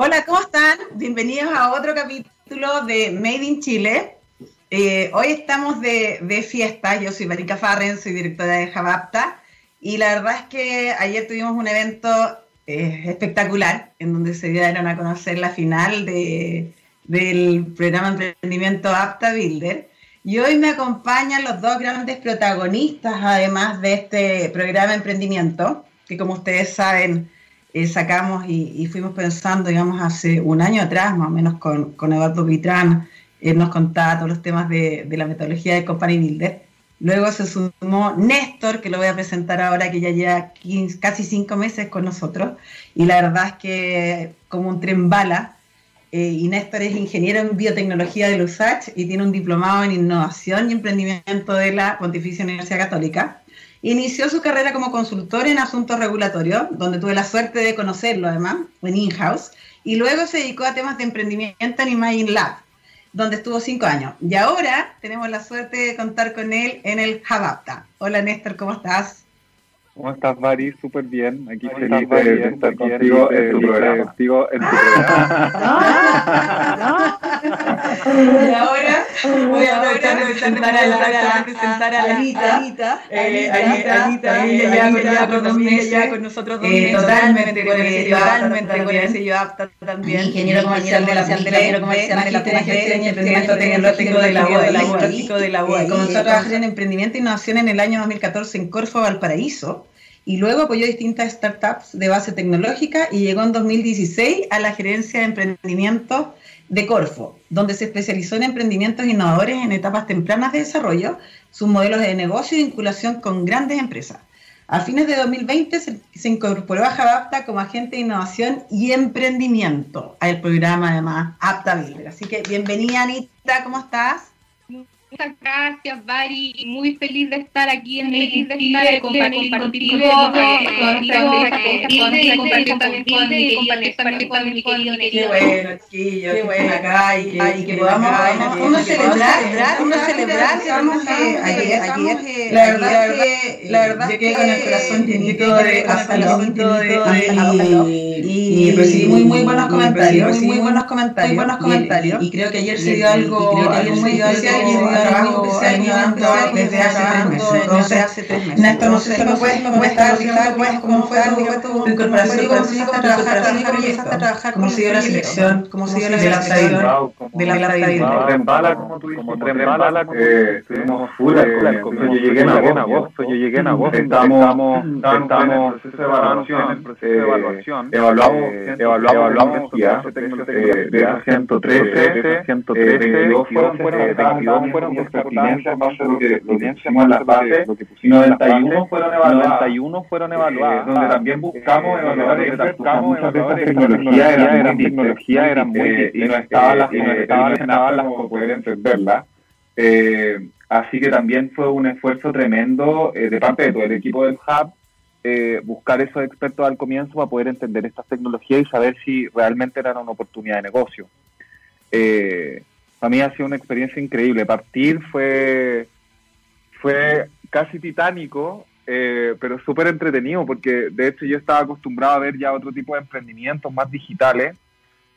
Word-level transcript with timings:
Hola, 0.00 0.24
¿cómo 0.24 0.40
están? 0.40 0.78
Bienvenidos 0.94 1.52
a 1.52 1.72
otro 1.72 1.92
capítulo 1.92 2.84
de 2.86 3.10
Made 3.10 3.44
in 3.44 3.60
Chile. 3.60 4.14
Eh, 4.70 5.10
hoy 5.12 5.26
estamos 5.32 5.80
de, 5.80 6.46
fiesta. 6.48 7.00
Yo 7.00 7.10
soy 7.10 7.26
Marika 7.26 7.56
Farren, 7.56 7.98
soy 7.98 8.12
directora 8.12 8.58
de 8.58 8.68
Javapta. 8.68 9.42
Y 9.80 9.96
la 9.96 10.14
verdad 10.14 10.36
es 10.36 10.42
que 10.42 10.92
ayer 10.96 11.26
tuvimos 11.26 11.50
un 11.50 11.66
evento 11.66 12.08
eh, 12.68 13.06
espectacular 13.06 13.90
en 13.98 14.12
donde 14.12 14.34
se 14.34 14.50
dieron 14.50 14.86
a 14.86 14.96
conocer 14.96 15.36
la 15.40 15.50
final 15.50 16.06
de, 16.06 16.72
del 17.02 17.66
programa 17.76 18.10
emprendimiento 18.10 18.90
Apta 18.90 19.32
Builder. 19.32 19.90
Y 20.22 20.38
hoy 20.38 20.58
me 20.58 20.70
acompañan 20.70 21.42
los 21.42 21.60
dos 21.60 21.76
grandes 21.80 22.18
protagonistas, 22.18 23.14
además 23.20 23.80
de 23.80 23.94
este 23.94 24.48
programa 24.50 24.94
emprendimiento, 24.94 25.84
que 26.06 26.16
como 26.16 26.34
ustedes 26.34 26.72
saben, 26.72 27.28
eh, 27.72 27.86
sacamos 27.86 28.44
y, 28.48 28.86
fuimos 28.86 29.12
pensando, 29.12 29.68
digamos, 29.68 30.00
hace 30.00 30.40
un 30.40 30.62
año 30.62 30.82
atrás, 30.82 31.16
más 31.16 31.28
o 31.28 31.30
menos, 31.30 31.58
con, 31.58 31.92
con 31.92 32.12
Eduardo 32.12 32.44
Vitrán, 32.44 33.08
él 33.40 33.58
nos 33.58 33.70
contaba 33.70 34.16
todos 34.16 34.28
los 34.28 34.42
temas 34.42 34.68
de, 34.68 35.06
la 35.10 35.26
metodología 35.26 35.74
de 35.74 35.84
Company 35.84 36.18
Builder. 36.18 36.62
Luego 37.00 37.30
se 37.30 37.46
sumó 37.46 38.14
Néstor, 38.16 38.80
que 38.80 38.90
lo 38.90 38.98
voy 38.98 39.06
a 39.06 39.14
presentar 39.14 39.60
ahora, 39.60 39.90
que 39.90 40.00
ya 40.00 40.10
lleva 40.10 40.52
casi 41.00 41.22
cinco 41.22 41.56
meses 41.56 41.88
con 41.88 42.04
nosotros. 42.04 42.52
Y 42.94 43.04
la 43.04 43.22
verdad 43.22 43.46
es 43.48 43.52
que 43.54 44.32
como 44.48 44.68
un 44.68 44.80
tren 44.80 45.08
bala. 45.08 45.54
Eh, 46.10 46.30
y 46.30 46.48
Néstor 46.48 46.82
es 46.82 46.96
ingeniero 46.96 47.40
en 47.40 47.56
biotecnología 47.56 48.28
de 48.28 48.38
LUSACH 48.38 48.92
y 48.96 49.04
tiene 49.04 49.22
un 49.22 49.30
diplomado 49.30 49.84
en 49.84 49.92
innovación 49.92 50.70
y 50.70 50.72
emprendimiento 50.72 51.52
de 51.52 51.72
la 51.72 51.98
Pontificia 51.98 52.44
Universidad 52.44 52.78
Católica. 52.78 53.42
Inició 53.82 54.28
su 54.28 54.40
carrera 54.40 54.72
como 54.72 54.90
consultor 54.90 55.46
en 55.46 55.58
asuntos 55.58 56.00
regulatorios, 56.00 56.66
donde 56.72 56.98
tuve 56.98 57.14
la 57.14 57.22
suerte 57.22 57.60
de 57.60 57.76
conocerlo 57.76 58.26
además, 58.26 58.56
en 58.82 58.96
in-house, 58.96 59.52
y 59.84 59.94
luego 59.96 60.26
se 60.26 60.38
dedicó 60.38 60.64
a 60.64 60.74
temas 60.74 60.98
de 60.98 61.04
emprendimiento 61.04 61.82
en 61.82 61.88
Imagine 61.88 62.32
Lab, 62.32 62.56
donde 63.12 63.36
estuvo 63.36 63.60
cinco 63.60 63.86
años. 63.86 64.14
Y 64.20 64.34
ahora 64.34 64.96
tenemos 65.00 65.28
la 65.28 65.44
suerte 65.44 65.76
de 65.76 65.96
contar 65.96 66.34
con 66.34 66.52
él 66.52 66.80
en 66.82 66.98
el 66.98 67.22
Javapta. 67.22 67.86
Hola 67.98 68.20
Néstor, 68.20 68.56
¿cómo 68.56 68.72
estás? 68.72 69.27
¿Cómo 69.98 70.12
estás, 70.12 70.38
Mari? 70.38 70.72
Súper 70.80 71.02
bien. 71.02 71.48
Aquí 71.50 71.68
feliz 71.68 72.08
de, 72.08 72.48
estar 72.50 72.76
contigo 72.76 73.32
en 73.32 73.50
tu 73.50 73.60
programa. 73.60 74.14
en 74.52 74.60
tu 74.60 74.66
programa. 74.70 75.18
y 78.14 78.54
ahora 78.54 79.04
voy 79.50 79.66
a 79.66 79.76
aprovechar 79.76 80.18
de 80.20 80.24
presentar 80.26 80.76
a 80.76 80.86
la 80.86 81.44
presentar 81.44 81.94
a 81.96 82.16
Anita. 82.16 82.56
Anita, 82.58 84.46
ella 84.46 84.92
con 84.92 85.02
nosotros 85.02 85.42
dos 85.42 85.58
meses. 85.58 86.92
Totalmente 86.92 87.64
con 87.66 87.80
el 87.80 87.88
sello 87.88 88.18
totalmente 88.18 88.84
con 88.84 88.94
el 88.94 89.08
sello 89.08 89.36
apta 89.36 89.68
también. 89.84 90.26
Ingeniero 90.26 90.62
comercial 90.62 91.06
de 91.06 91.14
la 91.16 91.22
ingeniero 91.22 91.80
comercial 91.80 92.24
de 92.24 92.30
la 92.30 92.38
emprendimiento 92.38 93.56
tecnológico 93.58 94.20
de 94.20 94.32
la 94.32 94.46
UAI. 94.46 95.26
de 95.40 95.48
la 95.48 95.64
UAI. 95.64 95.88
Comenzó 95.88 96.20
a 96.20 96.22
trabajar 96.22 96.52
en 96.52 96.62
emprendimiento 96.62 97.16
e 97.16 97.20
innovación 97.20 97.58
en 97.58 97.68
el 97.68 97.80
año 97.80 97.98
2014 97.98 98.58
en 98.58 98.70
Corfo, 98.70 99.00
Valparaíso 99.00 99.87
y 100.28 100.36
luego 100.36 100.60
apoyó 100.60 100.84
distintas 100.84 101.32
startups 101.32 101.98
de 101.98 102.06
base 102.10 102.32
tecnológica 102.32 103.08
y 103.10 103.20
llegó 103.20 103.42
en 103.44 103.52
2016 103.52 104.48
a 104.50 104.60
la 104.60 104.74
gerencia 104.74 105.20
de 105.20 105.24
emprendimiento 105.24 106.34
de 106.68 106.86
Corfo, 106.86 107.38
donde 107.48 107.72
se 107.72 107.86
especializó 107.86 108.36
en 108.36 108.42
emprendimientos 108.42 109.06
innovadores 109.06 109.56
en 109.56 109.72
etapas 109.72 110.06
tempranas 110.06 110.52
de 110.52 110.58
desarrollo, 110.58 111.16
sus 111.50 111.66
modelos 111.66 112.00
de 112.00 112.14
negocio 112.14 112.58
y 112.58 112.64
vinculación 112.64 113.22
con 113.22 113.46
grandes 113.46 113.78
empresas. 113.78 114.18
A 114.66 114.80
fines 114.80 115.06
de 115.06 115.16
2020 115.16 115.80
se, 115.80 116.28
incorporó 116.28 116.84
a 116.84 116.90
Javapta 116.90 117.46
como 117.46 117.60
agente 117.60 117.96
de 117.96 118.02
innovación 118.02 118.64
y 118.70 118.92
emprendimiento 118.92 120.18
al 120.20 120.42
programa 120.42 120.90
además 120.90 121.36
Apta 121.40 121.74
Builder. 121.74 122.08
Así 122.08 122.26
que 122.26 122.42
bienvenida 122.46 123.02
Anita, 123.02 123.64
¿cómo 123.64 123.78
estás? 123.78 124.24
Muchas 125.10 125.32
gracias, 125.40 126.04
Bari. 126.04 126.64
Muy 126.66 126.96
feliz 126.96 127.30
de 127.30 127.36
estar 127.36 127.68
aquí 127.70 128.00
en 128.00 128.10
feliz 128.10 128.46
de 128.48 128.56
estar 128.56 129.00
compartir 129.00 129.50
contigo, 129.50 129.98
compartir 132.36 133.96
también 133.96 134.28
con 134.28 134.44
mi 134.44 134.62
querido 134.62 134.96
Qué 134.98 135.26
bueno, 135.28 135.70
chiquillo, 135.90 136.32
qué 136.34 136.42
bueno 136.42 136.74
acá 136.74 137.18
y 137.18 137.64
que 137.64 137.76
podamos 137.78 138.12
uno 138.60 138.78
celebrar, 138.80 139.80
uno 139.80 139.94
celebrar, 140.04 140.60
ayer, 141.42 142.52
la 142.52 142.66
verdad 142.66 143.14
que 143.14 143.60
la 143.64 143.80
verdad 143.88 144.08
que 144.08 144.32
con 144.34 144.48
el 144.48 144.64
corazón 144.64 145.06
llenito 145.06 145.54
de 145.54 145.86
y 148.24 148.72
recibí 148.72 149.06
muy 149.06 149.24
muy 149.24 149.42
buenos 149.42 149.68
comentarios, 149.68 150.42
muy 150.42 150.58
buenos 150.58 150.84
comentarios, 150.84 151.36
buenos 151.36 151.56
comentarios. 151.58 152.22
y 152.22 152.30
creo 152.30 152.50
que 152.50 152.58
ayer 152.58 152.78
se 152.78 152.96
dio 152.96 153.08
algo 153.08 153.54
muy 153.96 154.20
especial 154.20 154.97
trabajo 155.02 155.42
que 155.42 155.50
se 155.50 155.66
ha 155.66 155.72
venido 155.72 155.96
desde 156.54 156.80
hace 156.80 157.02
tres 157.12 157.26
meses. 157.26 157.62
Entonces. 157.62 158.58
Néstor, 158.58 158.90
no 158.90 159.00
sé 159.00 159.14
si 159.14 159.24
me 159.24 159.36
puedes 159.36 159.60
comentar, 159.62 160.16
pues, 160.56 160.80
cómo 160.80 161.02
fue 161.04 161.18
tu 161.62 161.88
incorporación, 161.88 162.46
cómo 162.46 162.58
empezaste 162.60 162.96
a 162.96 164.18
trabajar, 164.18 164.54
cómo 164.54 164.68
se 164.70 164.80
dio 164.82 164.92
la 164.92 165.02
selección, 165.02 165.68
cómo 165.70 165.86
se 165.86 165.98
dio 165.98 166.10
la 166.10 166.18
selección 166.18 167.12
de 167.32 167.46
la. 167.46 167.68
Como 167.98 168.26
tren 168.26 168.44
bala, 168.44 168.74
como 168.74 168.98
tú 168.98 169.08
como 169.16 169.38
tren 169.38 169.58
bala, 169.58 170.06
estuvimos 170.58 171.10
full 171.16 171.34
Yo 171.34 172.12
llegué 172.14 172.40
en 172.40 172.48
agosto, 172.48 173.22
yo 173.22 173.34
llegué 173.34 173.58
en 173.60 173.66
agosto. 173.68 173.98
Estamos, 173.98 174.84
estamos 174.94 175.74
en 176.48 176.70
el 176.70 176.82
proceso 176.82 177.06
de 177.06 177.18
evaluación. 177.18 177.88
Evaluamos, 177.92 178.44
evaluamos 178.78 179.70
de 179.72 181.08
113, 181.24 182.44
113, 182.44 182.98
22 182.98 183.48
fueron 184.70 184.87
pertinencia 184.94 185.72
en 185.72 185.78
base 185.78 186.02
a 186.02 186.06
lo 186.06 186.18
que, 186.18 186.40
lo 186.44 186.58
que 186.58 186.72
pusimos 186.72 187.04
en 187.04 187.10
las 187.10 187.24
bases, 187.24 187.68
91 188.02 188.86
fueron 188.86 189.14
evaluadas, 189.14 189.48
91 189.48 190.04
fueron 190.04 190.32
evaluadas 190.32 190.86
donde 190.86 191.08
también 191.08 191.40
buscamos 191.40 192.00
expertos, 192.40 193.02
muchas 193.02 193.32
de 193.32 193.40
estas 193.40 193.56
tecnologías 193.56 194.32
eran 194.38 194.78
tecnologías 194.78 195.46
eran 195.48 195.68
muy 195.68 196.10
y 196.14 196.24
no 196.24 196.34
estaban 196.36 196.78
las, 196.78 196.92
y 196.92 196.98
no 196.98 197.12
estaban 197.12 197.96
las 197.96 198.06
como 198.06 198.28
poder 198.28 198.50
entenderlas. 198.50 199.24
Eh, 199.76 200.48
así 200.68 201.00
que 201.00 201.08
también 201.08 201.50
fue 201.54 201.68
un 201.70 201.86
esfuerzo 201.86 202.32
tremendo 202.32 203.12
eh, 203.14 203.30
de 203.30 203.38
parte 203.38 203.64
de 203.64 203.72
todo 203.72 203.84
el 203.84 203.92
equipo 203.92 204.24
del 204.26 204.34
Hub 204.34 204.72
eh, 205.24 205.60
buscar 205.64 206.00
esos 206.00 206.22
expertos 206.22 206.66
al 206.66 206.76
comienzo 206.76 207.14
para 207.14 207.26
poder 207.26 207.48
entender 207.48 207.84
estas 207.86 208.06
tecnologías 208.06 208.62
y 208.62 208.64
saber 208.64 208.96
si 209.04 209.28
realmente 209.28 209.80
eran 209.80 209.96
una 209.96 210.12
oportunidad 210.12 210.56
de 210.56 210.62
negocio. 210.62 211.06
Para 212.98 213.10
mí 213.10 213.20
ha 213.20 213.30
sido 213.32 213.46
una 213.46 213.56
experiencia 213.56 214.02
increíble. 214.02 214.46
Partir 214.46 215.00
fue, 215.10 215.88
fue 216.80 217.28
casi 217.50 217.78
titánico, 217.78 218.66
eh, 218.86 219.34
pero 219.40 219.58
súper 219.60 219.86
entretenido, 219.86 220.44
porque 220.44 220.88
de 220.90 221.08
hecho 221.08 221.24
yo 221.24 221.36
estaba 221.38 221.60
acostumbrado 221.60 222.14
a 222.14 222.18
ver 222.18 222.38
ya 222.38 222.52
otro 222.52 222.72
tipo 222.72 222.94
de 222.94 223.00
emprendimientos 223.00 223.72
más 223.72 223.90
digitales. 223.90 224.56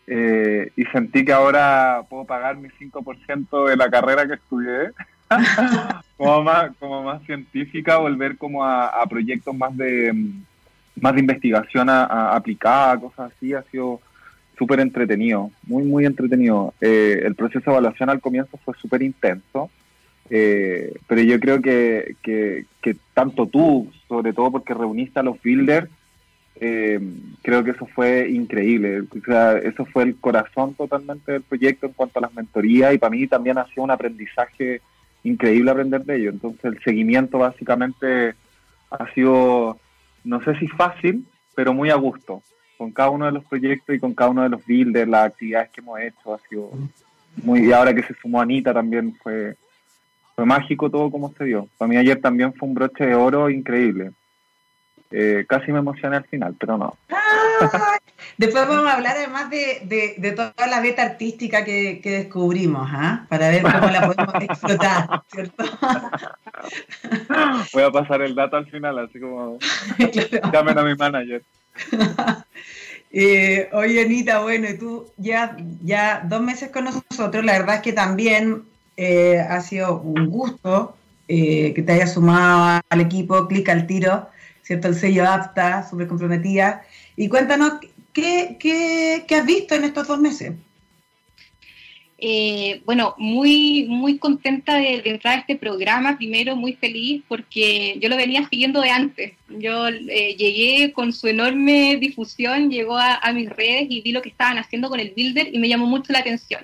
Eh, 0.07 0.71
y 0.75 0.83
sentí 0.85 1.23
que 1.23 1.31
ahora 1.31 2.03
puedo 2.09 2.25
pagar 2.25 2.57
mi 2.57 2.69
5% 2.69 3.69
de 3.69 3.77
la 3.77 3.89
carrera 3.89 4.27
que 4.27 4.33
estudié 4.33 4.91
como, 6.17 6.43
más, 6.43 6.71
como 6.79 7.03
más 7.03 7.23
científica, 7.23 7.97
volver 7.97 8.37
como 8.37 8.65
a, 8.65 9.05
proyectos 9.07 9.55
más 9.55 9.75
de 9.77 10.13
más 10.99 11.13
de 11.13 11.21
investigación 11.21 11.89
aplicada, 11.89 12.99
cosas 12.99 13.31
así, 13.31 13.53
ha 13.53 13.63
sido 13.63 14.01
súper 14.61 14.79
entretenido, 14.79 15.49
muy, 15.63 15.81
muy 15.83 16.05
entretenido. 16.05 16.75
Eh, 16.79 17.23
el 17.25 17.33
proceso 17.33 17.65
de 17.65 17.71
evaluación 17.71 18.11
al 18.11 18.21
comienzo 18.21 18.59
fue 18.63 18.75
súper 18.75 19.01
intenso, 19.01 19.71
eh, 20.29 20.93
pero 21.07 21.21
yo 21.23 21.39
creo 21.39 21.59
que, 21.63 22.15
que, 22.21 22.95
tanto 23.15 23.47
tú, 23.47 23.91
sobre 24.07 24.33
todo 24.33 24.51
porque 24.51 24.75
reuniste 24.75 25.19
a 25.19 25.23
los 25.23 25.41
builders, 25.41 25.89
eh, 26.57 26.99
creo 27.41 27.63
que 27.63 27.71
eso 27.71 27.87
fue 27.87 28.29
increíble. 28.29 29.01
O 29.01 29.25
sea, 29.25 29.57
eso 29.57 29.83
fue 29.85 30.03
el 30.03 30.15
corazón 30.17 30.75
totalmente 30.75 31.31
del 31.31 31.41
proyecto 31.41 31.87
en 31.87 31.93
cuanto 31.93 32.19
a 32.19 32.21
las 32.21 32.33
mentorías 32.35 32.93
y 32.93 32.99
para 32.99 33.09
mí 33.09 33.25
también 33.25 33.57
ha 33.57 33.65
sido 33.65 33.83
un 33.83 33.89
aprendizaje 33.89 34.81
increíble 35.23 35.71
aprender 35.71 36.05
de 36.05 36.17
ello. 36.17 36.29
Entonces 36.29 36.65
el 36.65 36.79
seguimiento 36.83 37.39
básicamente 37.39 38.35
ha 38.91 39.11
sido, 39.15 39.79
no 40.23 40.43
sé 40.43 40.55
si 40.59 40.67
fácil, 40.67 41.25
pero 41.55 41.73
muy 41.73 41.89
a 41.89 41.95
gusto 41.95 42.43
con 42.81 42.91
cada 42.91 43.11
uno 43.11 43.27
de 43.27 43.31
los 43.33 43.45
proyectos 43.45 43.95
y 43.95 43.99
con 43.99 44.15
cada 44.15 44.31
uno 44.31 44.41
de 44.41 44.49
los 44.49 44.65
builders, 44.65 45.07
las 45.07 45.27
actividades 45.27 45.69
que 45.69 45.81
hemos 45.81 45.99
hecho, 45.99 46.33
ha 46.33 46.39
sido 46.49 46.71
muy, 47.43 47.67
y 47.67 47.71
ahora 47.71 47.93
que 47.93 48.01
se 48.01 48.15
sumó 48.15 48.41
Anita 48.41 48.73
también 48.73 49.15
fue, 49.21 49.55
fue 50.35 50.45
mágico 50.47 50.89
todo 50.89 51.11
como 51.11 51.31
se 51.31 51.43
dio. 51.43 51.67
Para 51.77 51.87
mí 51.87 51.97
ayer 51.97 52.19
también 52.19 52.51
fue 52.55 52.67
un 52.67 52.73
broche 52.73 53.05
de 53.05 53.13
oro 53.13 53.51
increíble. 53.51 54.13
Eh, 55.11 55.45
casi 55.47 55.71
me 55.71 55.77
emocioné 55.77 56.17
al 56.17 56.23
final, 56.23 56.55
pero 56.59 56.75
no. 56.75 56.97
Después 58.37 58.67
vamos 58.67 58.87
a 58.87 58.95
hablar 58.95 59.15
además 59.15 59.51
de, 59.51 60.15
de, 60.17 60.31
toda 60.31 60.51
la 60.67 60.81
beta 60.81 61.03
artística 61.03 61.63
que, 61.63 62.01
descubrimos, 62.03 62.89
¿ah? 62.91 63.27
para 63.29 63.49
ver 63.49 63.61
cómo 63.61 63.91
la 63.91 64.07
podemos 64.07 64.43
explotar, 64.43 65.21
¿cierto? 65.31 65.65
Voy 67.73 67.83
a 67.83 67.91
pasar 67.91 68.23
el 68.23 68.33
dato 68.33 68.57
al 68.57 68.65
final, 68.71 68.97
así 68.97 69.19
como 69.19 69.59
llamen 70.51 70.79
a 70.79 70.83
mi 70.83 70.95
manager. 70.95 71.43
Eh, 73.13 73.69
oye, 73.73 74.03
Anita, 74.05 74.39
bueno, 74.39 74.69
tú 74.79 75.11
ya, 75.17 75.57
ya 75.83 76.25
dos 76.29 76.41
meses 76.41 76.69
con 76.69 76.85
nosotros, 76.85 77.43
la 77.43 77.59
verdad 77.59 77.75
es 77.75 77.81
que 77.81 77.91
también 77.91 78.63
eh, 78.95 79.37
ha 79.37 79.59
sido 79.59 79.99
un 79.99 80.29
gusto 80.29 80.95
eh, 81.27 81.73
que 81.73 81.81
te 81.81 81.91
hayas 81.91 82.13
sumado 82.13 82.81
al 82.89 83.01
equipo, 83.01 83.47
clic 83.49 83.67
al 83.67 83.85
tiro, 83.85 84.29
¿cierto? 84.63 84.87
El 84.87 84.95
sello 84.95 85.29
apta, 85.29 85.85
súper 85.89 86.07
comprometida. 86.07 86.83
Y 87.17 87.27
cuéntanos, 87.27 87.73
¿qué, 88.13 88.55
qué, 88.59 89.25
qué 89.27 89.35
has 89.35 89.45
visto 89.45 89.75
en 89.75 89.83
estos 89.83 90.07
dos 90.07 90.19
meses? 90.19 90.53
Eh, 92.23 92.83
bueno, 92.85 93.15
muy, 93.17 93.87
muy 93.89 94.19
contenta 94.19 94.75
de, 94.75 95.01
entrar 95.05 95.37
a 95.37 95.39
este 95.39 95.55
programa, 95.55 96.17
primero 96.17 96.55
muy 96.55 96.73
feliz 96.73 97.23
porque 97.27 97.97
yo 97.99 98.09
lo 98.09 98.15
venía 98.15 98.47
siguiendo 98.47 98.79
de 98.79 98.91
antes. 98.91 99.33
Yo 99.49 99.87
eh, 99.87 100.35
llegué 100.37 100.93
con 100.93 101.13
su 101.13 101.27
enorme 101.27 101.97
difusión, 101.99 102.69
llegó 102.69 102.95
a, 102.95 103.19
mis 103.33 103.49
redes 103.49 103.87
y 103.89 104.01
vi 104.01 104.11
lo 104.11 104.21
que 104.21 104.29
estaban 104.29 104.59
haciendo 104.59 104.87
con 104.87 104.99
el 104.99 105.13
Builder 105.15 105.49
y 105.51 105.57
me 105.57 105.67
llamó 105.67 105.87
mucho 105.87 106.13
la 106.13 106.19
atención. 106.19 106.63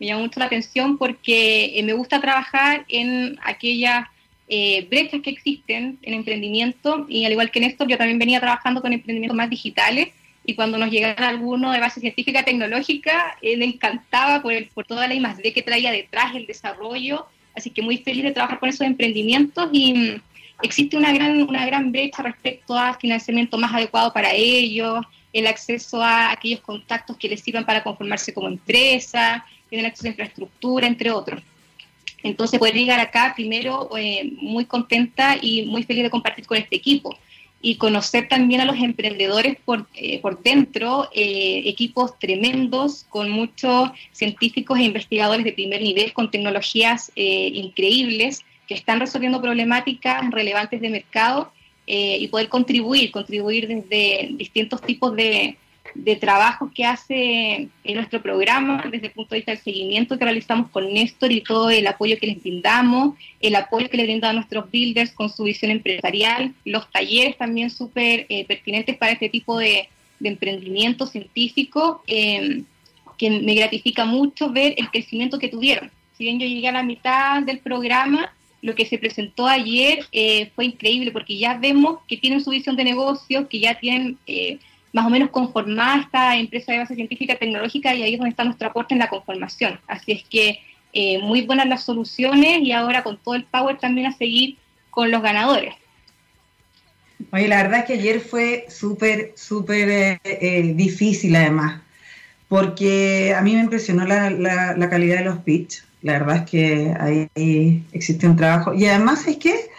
Me 0.00 0.06
llamó 0.06 0.22
mucho 0.22 0.40
la 0.40 0.46
atención 0.46 0.96
porque 0.96 1.78
eh, 1.78 1.82
me 1.82 1.92
gusta 1.92 2.18
trabajar 2.22 2.86
en 2.88 3.38
aquellas 3.42 4.06
brechas 4.46 5.20
que 5.22 5.30
existen 5.30 5.98
en 6.02 6.14
emprendimiento 6.14 7.06
y 7.08 7.24
al 7.24 7.32
igual 7.32 7.50
que 7.50 7.58
en 7.58 7.64
esto, 7.64 7.86
yo 7.86 7.98
también 7.98 8.18
venía 8.18 8.40
trabajando 8.40 8.80
con 8.80 8.92
emprendimientos 8.92 9.36
más 9.36 9.50
digitales 9.50 10.08
y 10.44 10.54
cuando 10.54 10.76
nos 10.76 10.90
llegaba 10.90 11.28
alguno 11.28 11.72
de 11.72 11.80
base 11.80 12.00
científica 12.00 12.44
tecnológica, 12.44 13.36
él 13.40 13.60
le 13.60 13.64
encantaba 13.66 14.42
por, 14.42 14.52
el, 14.52 14.66
por 14.66 14.84
toda 14.84 15.08
la 15.08 15.14
I+.D. 15.14 15.52
que 15.52 15.62
traía 15.62 15.90
detrás, 15.90 16.34
el 16.34 16.46
desarrollo, 16.46 17.26
así 17.54 17.70
que 17.70 17.80
muy 17.80 17.98
feliz 17.98 18.24
de 18.24 18.32
trabajar 18.32 18.60
con 18.60 18.68
esos 18.68 18.86
emprendimientos 18.86 19.70
y 19.72 19.94
mm, 19.94 20.22
existe 20.62 20.96
una 20.96 21.12
gran, 21.12 21.42
una 21.42 21.64
gran 21.64 21.90
brecha 21.90 22.22
respecto 22.22 22.76
a 22.76 22.94
financiamiento 22.94 23.56
más 23.56 23.72
adecuado 23.72 24.12
para 24.12 24.32
ellos, 24.34 25.04
el 25.32 25.46
acceso 25.46 26.02
a 26.02 26.30
aquellos 26.30 26.60
contactos 26.60 27.16
que 27.16 27.28
les 27.28 27.40
sirvan 27.40 27.64
para 27.64 27.82
conformarse 27.82 28.34
como 28.34 28.48
empresa, 28.48 29.44
tienen 29.70 29.86
acceso 29.86 30.06
a 30.06 30.10
infraestructura, 30.10 30.86
entre 30.86 31.10
otros. 31.10 31.42
Entonces, 32.22 32.58
poder 32.58 32.74
llegar 32.74 33.00
acá, 33.00 33.32
primero, 33.34 33.90
eh, 33.96 34.30
muy 34.36 34.64
contenta 34.66 35.36
y 35.40 35.66
muy 35.66 35.82
feliz 35.82 36.04
de 36.04 36.10
compartir 36.10 36.46
con 36.46 36.56
este 36.56 36.76
equipo 36.76 37.18
y 37.64 37.76
conocer 37.76 38.28
también 38.28 38.60
a 38.60 38.66
los 38.66 38.76
emprendedores 38.76 39.56
por, 39.64 39.86
eh, 39.94 40.20
por 40.20 40.42
dentro, 40.42 41.08
eh, 41.14 41.62
equipos 41.64 42.18
tremendos 42.18 43.06
con 43.08 43.30
muchos 43.30 43.90
científicos 44.12 44.78
e 44.78 44.82
investigadores 44.82 45.46
de 45.46 45.52
primer 45.54 45.80
nivel 45.80 46.12
con 46.12 46.30
tecnologías 46.30 47.10
eh, 47.16 47.50
increíbles 47.54 48.42
que 48.68 48.74
están 48.74 49.00
resolviendo 49.00 49.40
problemáticas 49.40 50.30
relevantes 50.30 50.78
de 50.82 50.90
mercado 50.90 51.52
y 51.86 52.26
poder 52.28 52.48
contribuir, 52.48 53.10
contribuir 53.10 53.68
desde 53.68 54.30
distintos 54.38 54.80
tipos 54.80 55.14
de, 55.14 55.58
de 55.94 56.16
trabajos 56.16 56.70
que 56.74 56.84
hace 56.84 57.68
en 57.84 57.94
nuestro 57.94 58.20
programa 58.20 58.84
desde 58.90 59.06
el 59.06 59.12
punto 59.12 59.30
de 59.34 59.38
vista 59.38 59.52
del 59.52 59.60
seguimiento 59.60 60.18
que 60.18 60.24
realizamos 60.24 60.70
con 60.70 60.92
Néstor 60.92 61.30
y 61.30 61.40
todo 61.40 61.70
el 61.70 61.86
apoyo 61.86 62.18
que 62.18 62.26
les 62.26 62.42
brindamos, 62.42 63.14
el 63.40 63.54
apoyo 63.54 63.88
que 63.88 63.96
le 63.96 64.04
brindan 64.04 64.30
a 64.30 64.34
nuestros 64.34 64.70
builders 64.70 65.12
con 65.12 65.30
su 65.30 65.44
visión 65.44 65.70
empresarial, 65.70 66.52
los 66.64 66.90
talleres 66.90 67.38
también 67.38 67.70
súper 67.70 68.26
eh, 68.28 68.44
pertinentes 68.44 68.96
para 68.96 69.12
este 69.12 69.28
tipo 69.28 69.58
de, 69.58 69.88
emprendimiento 70.22 71.06
científico, 71.06 72.02
em, 72.06 72.64
que 73.18 73.28
me 73.28 73.54
gratifica 73.54 74.06
mucho 74.06 74.50
ver 74.50 74.74
el 74.78 74.90
crecimiento 74.90 75.38
que 75.38 75.48
tuvieron. 75.48 75.90
Si 76.16 76.24
bien 76.24 76.40
yo 76.40 76.46
llegué 76.46 76.68
a 76.68 76.72
la 76.72 76.82
mitad 76.82 77.42
del 77.42 77.58
programa, 77.58 78.32
lo 78.62 78.74
que 78.74 78.86
se 78.86 78.96
presentó 78.96 79.46
ayer 79.46 80.06
eh, 80.12 80.50
fue 80.54 80.64
increíble 80.64 81.10
porque 81.10 81.36
ya 81.36 81.58
vemos 81.58 81.98
que 82.08 82.16
tienen 82.16 82.42
su 82.42 82.50
visión 82.50 82.74
de 82.74 82.84
negocio, 82.84 83.48
que 83.48 83.60
ya 83.60 83.78
tienen... 83.78 84.16
Eh, 84.26 84.58
más 84.94 85.06
o 85.06 85.10
menos 85.10 85.30
conformada 85.30 86.02
esta 86.02 86.36
empresa 86.36 86.70
de 86.70 86.78
base 86.78 86.94
científica 86.94 87.32
y 87.32 87.36
tecnológica 87.36 87.92
y 87.92 88.04
ahí 88.04 88.14
es 88.14 88.18
donde 88.18 88.30
está 88.30 88.44
nuestro 88.44 88.68
aporte 88.68 88.94
en 88.94 89.00
la 89.00 89.08
conformación. 89.08 89.80
Así 89.88 90.12
es 90.12 90.22
que 90.22 90.60
eh, 90.92 91.18
muy 91.18 91.42
buenas 91.42 91.66
las 91.66 91.82
soluciones 91.82 92.60
y 92.60 92.70
ahora 92.70 93.02
con 93.02 93.18
todo 93.18 93.34
el 93.34 93.42
power 93.42 93.76
también 93.76 94.06
a 94.06 94.16
seguir 94.16 94.56
con 94.90 95.10
los 95.10 95.20
ganadores. 95.20 95.74
Oye, 97.32 97.48
la 97.48 97.64
verdad 97.64 97.80
es 97.80 97.84
que 97.86 97.92
ayer 97.94 98.20
fue 98.20 98.66
súper, 98.68 99.32
súper 99.34 99.88
eh, 99.90 100.20
eh, 100.22 100.72
difícil 100.76 101.34
además, 101.34 101.82
porque 102.46 103.34
a 103.36 103.40
mí 103.40 103.54
me 103.54 103.62
impresionó 103.62 104.06
la, 104.06 104.30
la 104.30 104.90
calidad 104.90 105.18
de 105.18 105.24
los 105.24 105.38
pitch. 105.38 105.82
La 106.02 106.12
verdad 106.12 106.36
es 106.36 106.50
que 106.50 106.94
ahí 107.00 107.82
existe 107.90 108.28
un 108.28 108.36
trabajo. 108.36 108.72
Y 108.74 108.86
además 108.86 109.26
es 109.26 109.38
que 109.38 109.70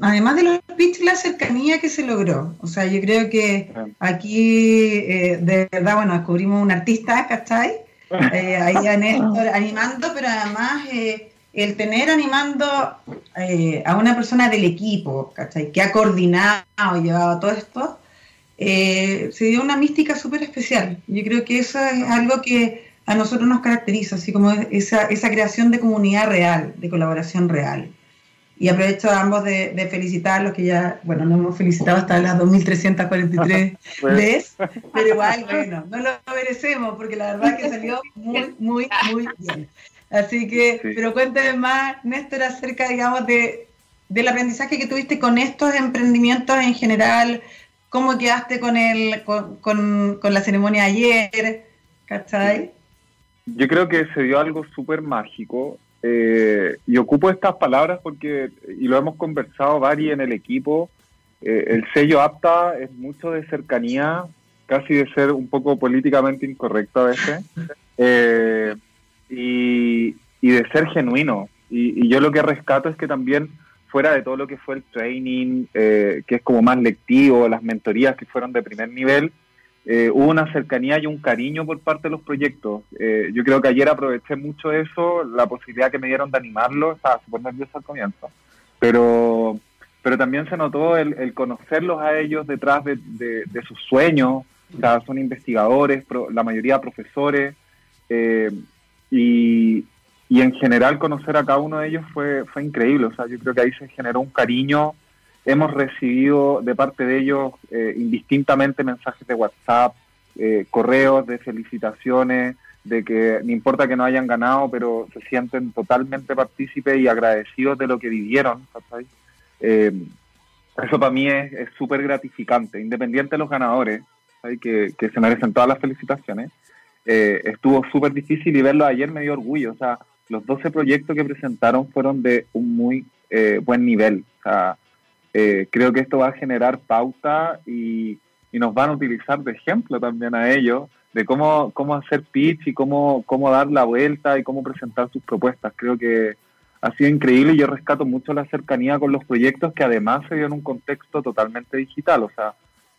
además 0.00 0.36
de 0.36 0.42
los 0.42 0.58
pitch, 0.76 1.00
la 1.00 1.14
cercanía 1.14 1.80
que 1.80 1.88
se 1.88 2.04
logró. 2.04 2.54
O 2.60 2.66
sea, 2.66 2.86
yo 2.86 3.00
creo 3.00 3.28
que 3.30 3.72
aquí, 3.98 4.98
eh, 4.98 5.38
de 5.40 5.68
verdad, 5.70 5.96
bueno, 5.96 6.14
descubrimos 6.14 6.62
un 6.62 6.70
artista, 6.70 7.26
¿cachai? 7.26 7.72
Eh, 8.32 8.56
ahí 8.56 8.86
a 8.86 8.96
Néstor 8.96 9.48
animando, 9.48 10.08
pero 10.14 10.28
además 10.28 10.86
eh, 10.92 11.32
el 11.52 11.76
tener 11.76 12.10
animando 12.10 12.66
a 12.66 13.96
una 13.96 14.14
persona 14.14 14.48
del 14.48 14.64
equipo, 14.64 15.32
¿cachai? 15.34 15.70
Que 15.72 15.82
ha 15.82 15.92
coordinado 15.92 16.64
y 16.96 17.02
llevado 17.02 17.40
todo 17.40 17.52
esto, 17.52 17.98
se 18.58 19.44
dio 19.44 19.62
una 19.62 19.76
mística 19.76 20.16
súper 20.16 20.42
especial. 20.42 20.98
Yo 21.06 21.22
creo 21.24 21.44
que 21.44 21.58
eso 21.58 21.78
es 21.78 22.02
algo 22.04 22.42
que 22.42 22.90
a 23.06 23.14
nosotros 23.14 23.48
nos 23.48 23.60
caracteriza, 23.60 24.16
así 24.16 24.32
como 24.32 24.52
esa, 24.52 25.04
esa 25.06 25.30
creación 25.30 25.70
de 25.70 25.80
comunidad 25.80 26.28
real, 26.28 26.74
de 26.76 26.88
colaboración 26.88 27.48
real. 27.48 27.90
Y 28.60 28.68
aprovecho 28.68 29.08
a 29.08 29.22
ambos 29.22 29.42
de, 29.42 29.72
de 29.72 29.86
felicitarlos, 29.86 30.52
que 30.52 30.64
ya, 30.64 31.00
bueno, 31.04 31.24
no 31.24 31.36
hemos 31.36 31.56
felicitado 31.56 31.96
hasta 31.96 32.20
las 32.20 32.38
2.343 32.38 33.78
veces, 34.02 34.54
pero 34.92 35.08
igual, 35.08 35.46
bueno, 35.50 35.86
no 35.88 35.96
lo 35.96 36.10
merecemos, 36.34 36.94
porque 36.98 37.16
la 37.16 37.36
verdad 37.36 37.54
es 37.54 37.56
que 37.56 37.70
salió 37.70 38.02
muy, 38.14 38.54
muy, 38.58 38.88
muy 39.10 39.28
bien. 39.38 39.66
Así 40.10 40.46
que, 40.46 40.78
pero 40.82 41.14
cuénteme 41.14 41.54
más, 41.54 42.04
Néstor, 42.04 42.42
acerca, 42.42 42.86
digamos, 42.86 43.26
de, 43.26 43.66
del 44.10 44.28
aprendizaje 44.28 44.78
que 44.78 44.86
tuviste 44.86 45.18
con 45.18 45.38
estos 45.38 45.74
emprendimientos 45.74 46.58
en 46.58 46.74
general, 46.74 47.42
cómo 47.88 48.18
quedaste 48.18 48.60
con, 48.60 48.76
el, 48.76 49.24
con, 49.24 49.56
con, 49.56 50.18
con 50.20 50.34
la 50.34 50.42
ceremonia 50.42 50.84
ayer, 50.84 51.64
¿cachai? 52.04 52.72
Yo 53.46 53.66
creo 53.68 53.88
que 53.88 54.06
se 54.12 54.22
dio 54.24 54.38
algo 54.38 54.66
súper 54.74 55.00
mágico 55.00 55.78
eh, 56.02 56.78
y 56.86 56.96
ocupo 56.96 57.30
estas 57.30 57.56
palabras 57.56 58.00
porque, 58.02 58.50
y 58.66 58.88
lo 58.88 58.96
hemos 58.96 59.16
conversado 59.16 59.80
varios 59.80 60.14
en 60.14 60.20
el 60.20 60.32
equipo, 60.32 60.90
eh, 61.42 61.64
el 61.68 61.84
sello 61.92 62.20
apta 62.20 62.78
es 62.78 62.90
mucho 62.92 63.32
de 63.32 63.44
cercanía, 63.46 64.24
casi 64.66 64.94
de 64.94 65.12
ser 65.12 65.32
un 65.32 65.48
poco 65.48 65.78
políticamente 65.78 66.46
incorrecto 66.46 67.00
a 67.00 67.06
veces, 67.06 67.44
eh, 67.98 68.74
y, 69.28 70.12
de 70.40 70.68
ser 70.72 70.88
genuino. 70.88 71.48
Y, 71.68 72.08
yo 72.08 72.20
lo 72.20 72.32
que 72.32 72.42
rescato 72.42 72.88
es 72.88 72.96
que 72.96 73.06
también 73.06 73.50
fuera 73.88 74.12
de 74.12 74.22
todo 74.22 74.36
lo 74.36 74.46
que 74.46 74.56
fue 74.56 74.76
el 74.76 74.82
training, 74.84 75.66
que 75.72 76.24
es 76.28 76.42
como 76.42 76.62
más 76.62 76.78
lectivo, 76.78 77.48
las 77.48 77.62
mentorías 77.62 78.16
que 78.16 78.24
fueron 78.24 78.52
de 78.52 78.62
primer 78.62 78.88
nivel, 78.88 79.32
eh, 79.86 80.10
hubo 80.12 80.28
una 80.28 80.52
cercanía 80.52 80.98
y 80.98 81.06
un 81.06 81.18
cariño 81.18 81.64
por 81.64 81.80
parte 81.80 82.04
de 82.04 82.10
los 82.10 82.20
proyectos. 82.20 82.82
Eh, 82.98 83.30
yo 83.32 83.42
creo 83.44 83.62
que 83.62 83.68
ayer 83.68 83.88
aproveché 83.88 84.36
mucho 84.36 84.72
eso, 84.72 85.24
la 85.24 85.46
posibilidad 85.46 85.90
que 85.90 85.98
me 85.98 86.08
dieron 86.08 86.30
de 86.30 86.38
animarlo, 86.38 86.92
estaba 86.92 87.20
súper 87.24 87.42
nervioso 87.42 87.78
al 87.78 87.84
comienzo, 87.84 88.30
pero, 88.78 89.58
pero 90.02 90.18
también 90.18 90.48
se 90.48 90.56
notó 90.56 90.96
el, 90.96 91.32
conocerlos 91.32 92.00
a 92.00 92.18
ellos 92.18 92.46
detrás 92.46 92.84
de, 92.84 93.62
sus 93.66 93.80
sueños, 93.84 94.44
o 94.76 94.78
sea, 94.78 95.00
son 95.00 95.18
investigadores, 95.18 96.04
la 96.30 96.42
mayoría 96.42 96.80
profesores, 96.80 97.54
eh, 98.10 98.50
y, 99.10 99.84
y 100.28 100.40
en 100.42 100.52
general 100.52 100.98
conocer 100.98 101.36
a 101.36 101.44
cada 101.44 101.58
uno 101.58 101.78
de 101.78 101.88
ellos 101.88 102.04
fue, 102.12 102.44
fue 102.44 102.62
increíble, 102.62 103.06
o 103.06 103.14
sea, 103.14 103.26
yo 103.26 103.38
creo 103.38 103.54
que 103.54 103.62
ahí 103.62 103.72
se 103.72 103.88
generó 103.88 104.20
un 104.20 104.30
cariño 104.30 104.92
Hemos 105.46 105.72
recibido 105.72 106.60
de 106.62 106.74
parte 106.74 107.04
de 107.06 107.18
ellos 107.18 107.52
eh, 107.70 107.94
indistintamente 107.96 108.84
mensajes 108.84 109.26
de 109.26 109.34
WhatsApp, 109.34 109.94
eh, 110.36 110.66
correos 110.70 111.26
de 111.26 111.38
felicitaciones, 111.38 112.56
de 112.84 113.04
que 113.04 113.40
no 113.42 113.50
importa 113.50 113.88
que 113.88 113.96
no 113.96 114.04
hayan 114.04 114.26
ganado, 114.26 114.70
pero 114.70 115.08
se 115.12 115.20
sienten 115.22 115.72
totalmente 115.72 116.34
partícipes 116.34 116.98
y 116.98 117.08
agradecidos 117.08 117.78
de 117.78 117.86
lo 117.86 117.98
que 117.98 118.08
vivieron. 118.08 118.66
Eh, 119.60 119.92
eso 120.82 120.98
para 121.00 121.12
mí 121.12 121.26
es 121.28 121.68
súper 121.76 122.02
gratificante, 122.02 122.80
independiente 122.80 123.32
de 123.32 123.38
los 123.38 123.50
ganadores, 123.50 124.02
que, 124.60 124.94
se 124.98 125.20
merecen 125.20 125.52
todas 125.52 125.68
las 125.68 125.78
felicitaciones. 125.78 126.50
estuvo 127.04 127.82
súper 127.90 128.12
difícil 128.12 128.56
y 128.56 128.62
verlo 128.62 128.86
ayer 128.86 129.10
me 129.10 129.22
dio 129.22 129.34
orgullo. 129.34 129.72
O 129.72 129.76
sea, 129.76 129.98
los 130.30 130.46
12 130.46 130.70
proyectos 130.70 131.14
que 131.14 131.24
presentaron 131.24 131.88
fueron 131.90 132.22
de 132.22 132.46
un 132.52 132.74
muy 132.76 133.04
buen 133.62 133.84
nivel. 133.84 134.24
O 134.38 134.42
sea, 134.42 134.78
eh, 135.32 135.68
creo 135.70 135.92
que 135.92 136.00
esto 136.00 136.18
va 136.18 136.28
a 136.28 136.32
generar 136.32 136.78
pauta 136.78 137.60
y, 137.66 138.18
nos 138.52 138.74
van 138.74 138.90
a 138.90 138.94
utilizar 138.94 139.38
de 139.38 139.52
ejemplo 139.52 140.00
también 140.00 140.34
a 140.34 140.50
ellos 140.50 140.90
de 141.12 141.24
cómo, 141.24 141.70
cómo 141.72 141.94
hacer 141.94 142.24
pitch 142.24 142.66
y 142.66 142.74
cómo, 142.74 143.22
cómo 143.24 143.48
dar 143.50 143.70
la 143.70 143.84
vuelta 143.84 144.38
y 144.38 144.42
cómo 144.42 144.62
presentar 144.62 145.08
sus 145.10 145.22
propuestas. 145.22 145.72
Creo 145.76 145.96
que 145.96 146.34
ha 146.80 146.92
sido 146.96 147.10
increíble 147.10 147.52
y 147.52 147.58
yo 147.58 147.66
rescato 147.66 148.04
mucho 148.04 148.32
la 148.32 148.46
cercanía 148.46 148.98
con 148.98 149.12
los 149.12 149.24
proyectos 149.24 149.72
que 149.72 149.84
además 149.84 150.22
se 150.28 150.34
dio 150.36 150.46
en 150.46 150.52
un 150.52 150.62
contexto 150.62 151.22
totalmente 151.22 151.76
digital. 151.76 152.24
O 152.24 152.30
sea, 152.34 152.54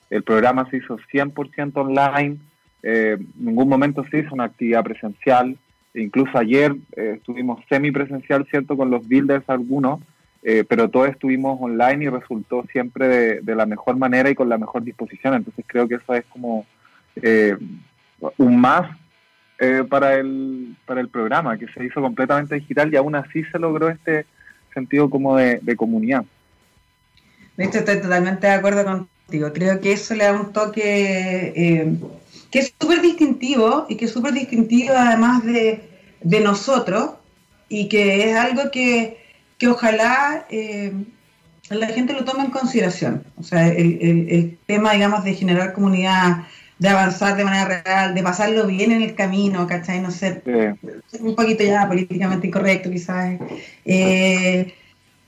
el 0.09 0.23
programa 0.23 0.69
se 0.69 0.77
hizo 0.77 0.97
100% 1.11 1.71
online, 1.75 2.38
eh, 2.83 3.17
en 3.19 3.45
ningún 3.45 3.69
momento 3.69 4.03
se 4.09 4.19
hizo 4.19 4.33
una 4.33 4.45
actividad 4.45 4.83
presencial, 4.83 5.57
incluso 5.93 6.38
ayer 6.38 6.75
eh, 6.95 7.15
estuvimos 7.17 7.63
semipresencial, 7.69 8.45
¿cierto?, 8.47 8.77
con 8.77 8.89
los 8.89 9.07
builders 9.07 9.50
algunos, 9.50 10.00
eh, 10.43 10.63
pero 10.67 10.89
todos 10.89 11.10
estuvimos 11.10 11.60
online 11.62 12.05
y 12.05 12.10
resultó 12.10 12.65
siempre 12.71 13.41
de, 13.41 13.55
la 13.55 13.65
mejor 13.65 13.98
manera 13.98 14.29
y 14.29 14.36
con 14.36 14.50
la 14.50 14.57
mejor 14.57 14.83
disposición, 14.83 15.33
entonces 15.36 15.65
creo 15.67 15.88
que 15.88 15.95
eso 15.95 16.13
es 16.13 16.25
como 16.25 16.65
un 18.38 18.60
más 18.60 18.98
para, 19.89 20.15
el, 20.15 20.75
para 20.86 21.01
el 21.01 21.10
programa, 21.10 21.57
que 21.57 21.67
se 21.67 21.86
hizo 21.86 22.01
completamente 22.01 22.55
digital 22.55 22.91
y 22.91 22.98
aún 22.98 23.15
así 23.15 23.43
se 23.45 23.60
logró 23.60 23.89
este 23.89 24.25
sentido 24.74 25.10
como 25.10 25.38
de, 25.38 25.60
de 25.62 25.75
comunidad. 25.75 26.25
De 27.57 27.65
estoy 27.65 28.01
totalmente 28.01 28.48
de 28.48 28.53
acuerdo 28.53 28.83
contigo. 28.83 29.51
Creo 29.53 29.79
que 29.81 29.93
eso 29.93 30.15
le 30.15 30.24
da 30.24 30.33
un 30.33 30.53
toque 30.53 31.53
eh, 31.55 31.95
que 32.50 32.60
es 32.60 32.74
súper 32.79 33.01
distintivo 33.01 33.86
y 33.89 33.95
que 33.95 34.05
es 34.05 34.12
súper 34.12 34.33
distintivo 34.33 34.93
además 34.95 35.43
de, 35.45 35.88
nosotros 36.41 37.12
y 37.69 37.88
que 37.88 38.29
es 38.29 38.36
algo 38.36 38.71
que, 38.71 39.20
ojalá 39.67 40.45
eh, 40.49 40.93
la 41.69 41.87
gente 41.87 42.13
lo 42.13 42.25
tome 42.25 42.43
en 42.43 42.51
consideración. 42.51 43.23
O 43.37 43.43
sea, 43.43 43.67
el, 43.67 44.57
tema, 44.65 44.93
digamos, 44.93 45.23
de 45.23 45.33
generar 45.33 45.73
comunidad, 45.73 46.45
de 46.79 46.89
avanzar 46.89 47.37
de 47.37 47.43
manera 47.43 47.83
real, 47.83 48.13
de 48.15 48.23
pasarlo 48.23 48.67
bien 48.67 48.91
en 48.91 49.01
el 49.01 49.15
camino, 49.15 49.67
¿cachai? 49.67 49.99
No 49.99 50.11
ser 50.11 50.43
un 51.19 51.35
poquito 51.35 51.63
ya 51.63 51.87
políticamente 51.87 52.47
incorrecto, 52.47 52.89
quizás. 52.89 53.39
Eh, 53.85 54.73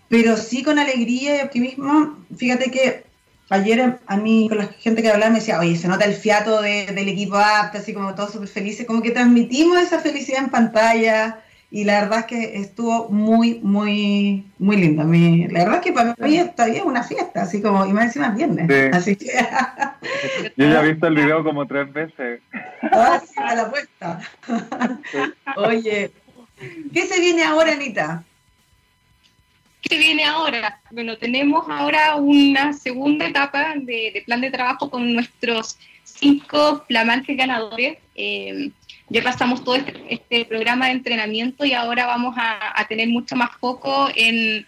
pero 0.10 0.38
sí 0.38 0.64
con 0.64 0.80
alegría 0.80 1.38
y 1.38 1.46
optimismo. 1.46 2.18
Fíjate 2.36 2.72
que 2.72 3.04
ayer 3.50 4.00
a 4.06 4.18
mí, 4.18 4.48
con 4.50 4.58
la 4.58 4.68
gente 4.68 5.02
que 5.02 5.10
hablaba, 5.10 5.32
me 5.32 5.40
decía, 5.40 5.60
oye, 5.60 5.78
se 5.78 5.88
nota 5.88 6.06
el 6.06 6.16
fiato 6.16 6.62
del 6.62 7.08
equipo 7.08 7.38
apto, 7.38 7.78
así 7.78 7.94
como 7.94 8.16
todos 8.16 8.34
súper 8.34 8.48
felices, 8.48 8.86
como 8.86 9.02
que 9.02 9.12
transmitimos 9.12 9.80
esa 9.80 10.00
felicidad 10.00 10.44
en 10.44 10.50
pantalla 10.50 11.43
y 11.74 11.86
la 11.86 12.02
verdad 12.02 12.20
es 12.20 12.26
que 12.28 12.58
estuvo 12.60 13.10
muy, 13.10 13.60
muy, 13.64 14.46
muy 14.60 14.78
lindo. 14.78 15.04
la 15.04 15.64
verdad 15.64 15.78
es 15.78 15.82
que 15.82 15.92
para 15.92 16.14
mí 16.20 16.40
todavía 16.56 16.78
es 16.78 16.86
una 16.86 17.02
fiesta, 17.02 17.42
así 17.42 17.64
como, 17.64 17.84
y 17.88 17.94
más 17.94 18.06
encima 18.06 18.30
viernes. 18.30 18.94
Así 18.94 19.16
que... 19.16 19.26
Yo 20.56 20.68
ya 20.70 20.84
he 20.84 20.92
visto 20.92 21.08
el 21.08 21.16
video 21.16 21.44
como 21.44 21.66
tres 21.66 21.92
veces. 21.92 22.42
Ah, 22.92 23.20
sí, 23.26 23.34
a 23.38 23.56
la 23.56 23.72
puesta. 23.72 24.20
Oye, 25.56 26.12
¿qué 26.94 27.08
se 27.08 27.20
viene 27.20 27.44
ahora, 27.44 27.72
Anita? 27.72 28.24
¿Qué 29.82 29.98
viene 29.98 30.26
ahora? 30.26 30.80
Bueno, 30.92 31.18
tenemos 31.18 31.66
ahora 31.70 32.18
una 32.18 32.74
segunda 32.74 33.26
etapa 33.26 33.74
de, 33.78 34.22
plan 34.28 34.42
de 34.42 34.52
trabajo 34.52 34.92
con 34.92 35.12
nuestros 35.12 35.80
cinco 36.04 36.84
flamantes 36.88 37.36
ganadores. 37.36 37.98
Eh, 38.16 38.70
ya 39.10 39.22
pasamos 39.22 39.64
todo 39.64 39.76
este, 39.76 39.94
este, 40.10 40.46
programa 40.46 40.86
de 40.86 40.94
entrenamiento 40.94 41.66
y 41.66 41.74
ahora 41.74 42.06
vamos 42.06 42.36
a, 42.38 42.86
tener 42.88 43.08
mucho 43.10 43.36
más 43.36 43.50
foco 43.60 44.08
en, 44.16 44.66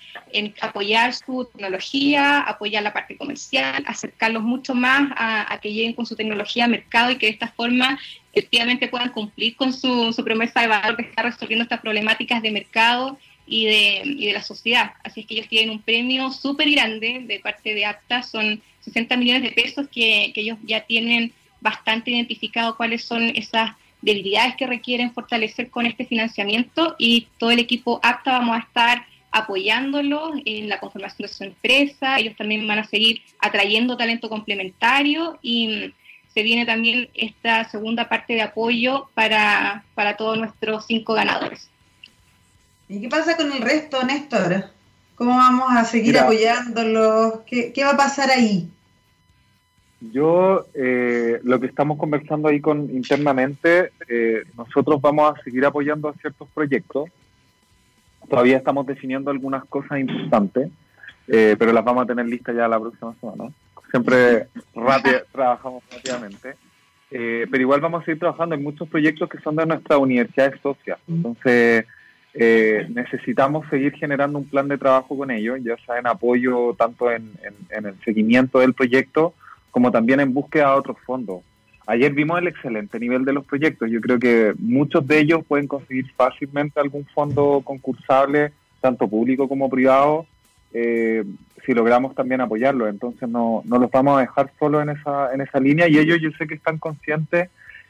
apoyar 0.61 1.13
su 1.13 1.45
tecnología, 1.45 2.41
apoyar 2.41 2.83
la 2.83 2.93
parte 2.93 3.17
comercial, 3.17 3.83
acercarlos 3.87 4.43
mucho 4.43 4.73
más 4.73 5.11
a, 5.15 5.59
que 5.61 5.73
lleguen 5.73 5.93
con 5.93 6.05
su 6.05 6.15
tecnología 6.15 6.65
al 6.65 6.71
mercado 6.71 7.11
y 7.11 7.17
que 7.17 7.27
de 7.27 7.33
esta 7.33 7.47
forma 7.49 7.99
efectivamente 8.33 8.87
puedan 8.87 9.09
cumplir 9.09 9.55
con 9.55 9.71
su, 9.73 10.11
su 10.11 10.23
promesa 10.23 10.61
de 10.61 10.67
valor 10.67 10.97
de 10.97 11.03
estar 11.03 11.25
resolviendo 11.25 11.63
estas 11.63 11.81
problemáticas 11.81 12.41
de 12.41 12.51
mercado 12.51 13.17
y 13.47 13.65
de, 13.65 14.01
y 14.05 14.25
de 14.27 14.33
la 14.33 14.43
sociedad. 14.43 14.93
Así 15.03 15.21
es 15.21 15.27
que 15.27 15.35
ellos 15.35 15.47
tienen 15.47 15.69
un 15.69 15.81
premio 15.81 16.31
súper 16.31 16.69
grande 16.71 17.21
de 17.25 17.39
parte 17.39 17.73
de 17.73 17.85
ACTA, 17.85 18.23
son 18.23 18.61
60 18.81 19.17
millones 19.17 19.43
de 19.43 19.51
pesos 19.51 19.87
que 19.91 20.33
ellos 20.35 20.57
ya 20.63 20.81
tienen 20.81 21.31
bastante 21.65 22.11
identificado 22.11 22.77
cuáles 22.77 23.03
son 23.03 23.23
esas 23.35 23.71
debilidades 24.01 24.55
que 24.55 24.67
requieren 24.67 25.11
fortalecer 25.11 25.69
con 25.69 25.85
este 25.85 26.05
financiamiento 26.05 26.95
y 26.97 27.27
todo 27.39 27.51
el 27.51 27.59
equipo 27.59 27.99
ACTA 28.03 28.33
vamos 28.33 28.55
a 28.55 28.59
estar 28.59 29.05
apoyándolo 29.31 30.33
en 30.45 30.69
la 30.69 30.79
conformación 30.79 31.27
de 31.27 31.33
su 31.33 31.43
empresa, 31.43 32.17
ellos 32.19 32.37
también 32.37 32.65
van 32.67 32.79
a 32.79 32.85
seguir 32.85 33.21
atrayendo 33.39 33.97
talento 33.97 34.29
complementario 34.29 35.39
y 35.41 35.91
se 36.33 36.43
viene 36.43 36.65
también 36.65 37.09
esta 37.15 37.67
segunda 37.69 38.07
parte 38.07 38.33
de 38.33 38.43
apoyo 38.43 39.09
para, 39.13 39.83
para 39.95 40.15
todos 40.15 40.37
nuestros 40.37 40.85
cinco 40.85 41.15
ganadores. 41.15 41.69
¿Y 42.87 43.01
qué 43.01 43.09
pasa 43.09 43.35
con 43.35 43.51
el 43.51 43.61
resto, 43.61 44.03
Néstor? 44.03 44.69
¿Cómo 45.15 45.31
vamos 45.31 45.69
a 45.75 45.85
seguir 45.85 46.19
apoyándolos? 46.19 47.39
¿Qué, 47.45 47.73
va 47.83 47.91
a 47.91 47.97
pasar 47.97 48.29
ahí? 48.29 48.69
Yo, 49.99 50.65
eh, 50.73 51.39
lo 51.43 51.59
que 51.59 51.67
estamos 51.67 51.97
conversando 51.97 52.47
ahí 52.47 52.59
con 52.59 52.89
internamente, 52.91 53.91
eh, 54.07 54.43
nosotros 54.57 55.01
vamos 55.01 55.33
a 55.33 55.43
seguir 55.43 55.65
apoyando 55.65 56.09
a 56.09 56.13
ciertos 56.13 56.47
proyectos. 56.53 57.09
Todavía 58.29 58.57
estamos 58.57 58.85
definiendo 58.85 59.31
algunas 59.31 59.65
cosas 59.65 59.99
importantes, 59.99 60.69
eh, 61.27 61.55
pero 61.57 61.71
las 61.71 61.83
vamos 61.83 62.03
a 62.03 62.07
tener 62.07 62.25
listas 62.25 62.55
ya 62.55 62.67
la 62.67 62.79
próxima 62.79 63.15
semana. 63.19 63.51
Siempre 63.89 64.47
rápido, 64.75 65.21
trabajamos 65.31 65.83
rápidamente. 65.91 66.55
pero 67.09 67.61
igual 67.61 67.81
vamos 67.81 68.01
a 68.01 68.05
seguir 68.05 68.19
trabajando 68.19 68.55
en 68.55 68.63
muchos 68.63 68.89
proyectos 68.89 69.29
que 69.29 69.39
son 69.39 69.55
de 69.55 69.65
nuestra 69.65 69.97
universidad 69.97 70.53
socias. 70.61 70.99
Entonces, 71.07 71.85
eh, 72.37 72.85
necesitamos 72.89 73.65
seguir 73.69 73.93
generando 73.93 74.37
un 74.37 74.49
plan 74.49 74.67
de 74.67 74.77
trabajo 74.77 75.17
con 75.17 75.31
ellos, 75.31 75.57
ya 75.63 75.77
sea 75.85 75.99
en 75.99 76.07
apoyo 76.07 76.75
tanto 76.77 77.09
en, 77.09 77.31
el 77.69 77.95
seguimiento 78.03 78.59
del 78.59 78.73
proyecto 78.73 79.33
como 79.75 79.91
también 79.91 80.21
en 80.21 80.33
búsqueda 80.33 80.69
de 80.69 80.77
otros 80.77 80.95
fondos. 81.05 81.41
Ayer 81.85 82.13
vimos 82.13 82.39
el 82.39 82.47
excelente 82.47 82.97
nivel 82.97 83.25
de 83.25 83.33
los 83.33 83.45
proyectos. 83.45 83.91
Yo 83.91 83.99
creo 83.99 84.17
que 84.17 84.53
muchos 84.57 85.05
de 85.05 85.19
ellos 85.19 85.41
pueden 85.45 85.67
conseguir 85.67 86.09
fácilmente 86.15 86.79
algún 86.79 87.05
fondo 87.07 87.61
concursable, 87.61 88.53
tanto 88.79 89.05
público 89.05 89.49
como 89.49 89.69
privado, 89.69 90.27
eh, 90.71 91.25
si 91.65 91.73
logramos 91.73 92.15
también 92.15 92.39
apoyarlos. 92.39 92.87
Entonces 92.87 93.27
no, 93.27 93.63
no 93.65 93.77
los 93.77 93.91
vamos 93.91 94.17
a 94.17 94.21
dejar 94.21 94.49
solo 94.57 94.81
en 94.81 94.91
esa, 94.91 95.33
en 95.33 95.41
esa 95.41 95.59
línea 95.59 95.89
y 95.89 95.97
ellos 95.97 96.19
yo 96.21 96.29
sé 96.37 96.47
que 96.47 96.55
están 96.55 96.77
conscientes 96.77 97.49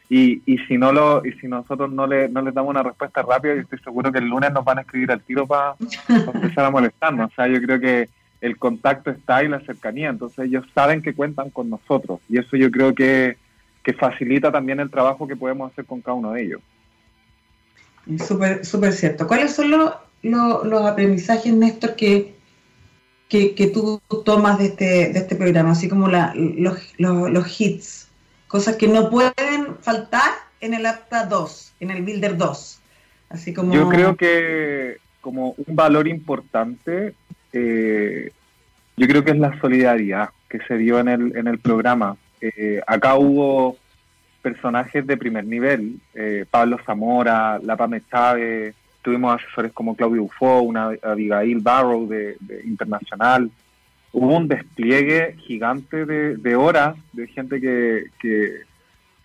y, 0.10 0.42
y 0.48 0.58
si 0.68 0.80
no 0.80 0.92
lo 0.92 1.24
y 1.24 1.34
si 1.34 1.48
nosotros 1.48 1.92
no, 1.92 2.08
le, 2.08 2.30
no 2.30 2.42
les 2.42 2.56
damos 2.56 2.72
una 2.72 2.82
respuesta 2.82 3.22
rápida, 3.22 3.54
yo 3.54 3.62
estoy 3.62 3.77
seguro 3.77 4.12
que 4.12 4.18
el 4.18 4.25
lunes 4.25 4.51
nos 4.51 4.65
van 4.65 4.80
a 4.80 4.82
escribir 4.82 5.12
al 5.12 5.22
tiro 5.22 5.46
para 5.46 5.75
empezar 6.34 6.65
a 6.65 6.72
molestarnos. 6.72 7.32
O 7.32 7.36
sea, 7.36 7.48
yo 7.48 7.62
creo 7.62 7.80
que 7.80 8.10
el 8.46 8.58
contacto 8.58 9.10
está 9.10 9.44
y 9.44 9.48
la 9.48 9.60
cercanía, 9.62 10.10
entonces 10.10 10.46
ellos 10.46 10.66
saben 10.75 11.02
que 11.02 11.16
cuentan 11.16 11.50
con 11.50 11.70
nosotros 11.70 12.20
y 12.30 12.38
eso 12.38 12.56
yo 12.56 12.70
creo 12.70 12.94
que, 12.94 13.38
que 13.84 13.94
facilita 13.94 14.52
también 14.52 14.80
el 14.80 14.92
trabajo 14.92 15.28
que 15.28 15.36
podemos 15.36 15.72
hacer 15.72 15.86
con 15.86 16.02
cada 16.02 16.14
uno 16.14 16.32
de 16.34 16.44
ellos. 16.44 16.62
Súper 18.20 18.64
súper 18.64 18.94
cierto. 18.94 19.25
¿Cuáles 19.25 19.56
son 19.56 19.72
los, 19.72 19.94
los, 20.22 20.86
aprendizajes, 20.86 21.52
Néstor, 21.52 21.96
que, 21.96 22.36
que, 23.30 23.56
que, 23.56 23.68
tú 23.68 24.00
tomas 24.24 24.60
de 24.60 24.66
este, 24.66 24.86
de 25.12 25.20
este 25.20 25.36
programa? 25.36 25.72
Así 25.72 25.90
como 25.90 26.08
la, 26.08 26.32
los, 26.36 26.94
los, 27.00 27.32
los 27.32 27.60
hits 27.60 28.10
cosas 28.48 28.75
que 28.75 28.88
no 28.88 29.10
pueden 29.10 29.75
faltar 29.82 30.32
en 30.62 30.75
el 30.75 30.86
APTA 30.86 31.25
2, 31.25 31.74
en 31.80 31.90
el 31.90 32.04
Builder 32.04 32.38
2. 32.38 32.80
Así 33.30 33.54
como... 33.56 33.74
Yo 33.74 33.90
creo 33.90 34.16
que 34.16 34.98
como 35.20 35.56
un 35.66 35.75
valor 35.75 36.08
importante, 36.08 37.16
eh, 37.52 38.32
yo 38.98 39.08
creo 39.08 39.24
que 39.24 39.32
es 39.32 39.38
la 39.38 39.60
solidaridad 39.60 40.30
que 40.50 40.60
se 40.60 40.78
dio 40.78 41.00
en 41.00 41.08
el, 41.08 41.38
en 41.38 41.48
el 41.48 41.60
programa. 41.60 42.18
Eh, 42.42 42.82
acá 42.86 43.16
hubo 43.16 43.78
personajes 44.42 45.06
de 45.06 45.18
primer 45.18 45.46
nivel, 45.46 46.00
eh, 46.14 46.46
Pablo 46.50 46.80
Zamora, 46.86 47.60
La 47.64 47.75
Pame 47.75 48.02
Chávez, 48.10 48.75
tuvimos 49.02 49.42
asesores 49.42 49.72
como 49.72 49.96
Claudio 49.96 50.24
Ufo, 50.24 50.62
una 50.62 50.92
Abigail 51.02 51.60
Barrow 51.60 52.08
de 52.08 52.38
Internacional, 52.64 53.50
hubo 54.16 54.38
un 54.38 54.48
despliegue 54.48 55.36
gigante 55.46 56.06
de, 56.06 56.56
horas 56.56 56.96
de 57.12 57.28
gente 57.28 57.60
que, 57.60 58.06
que, 58.18 58.64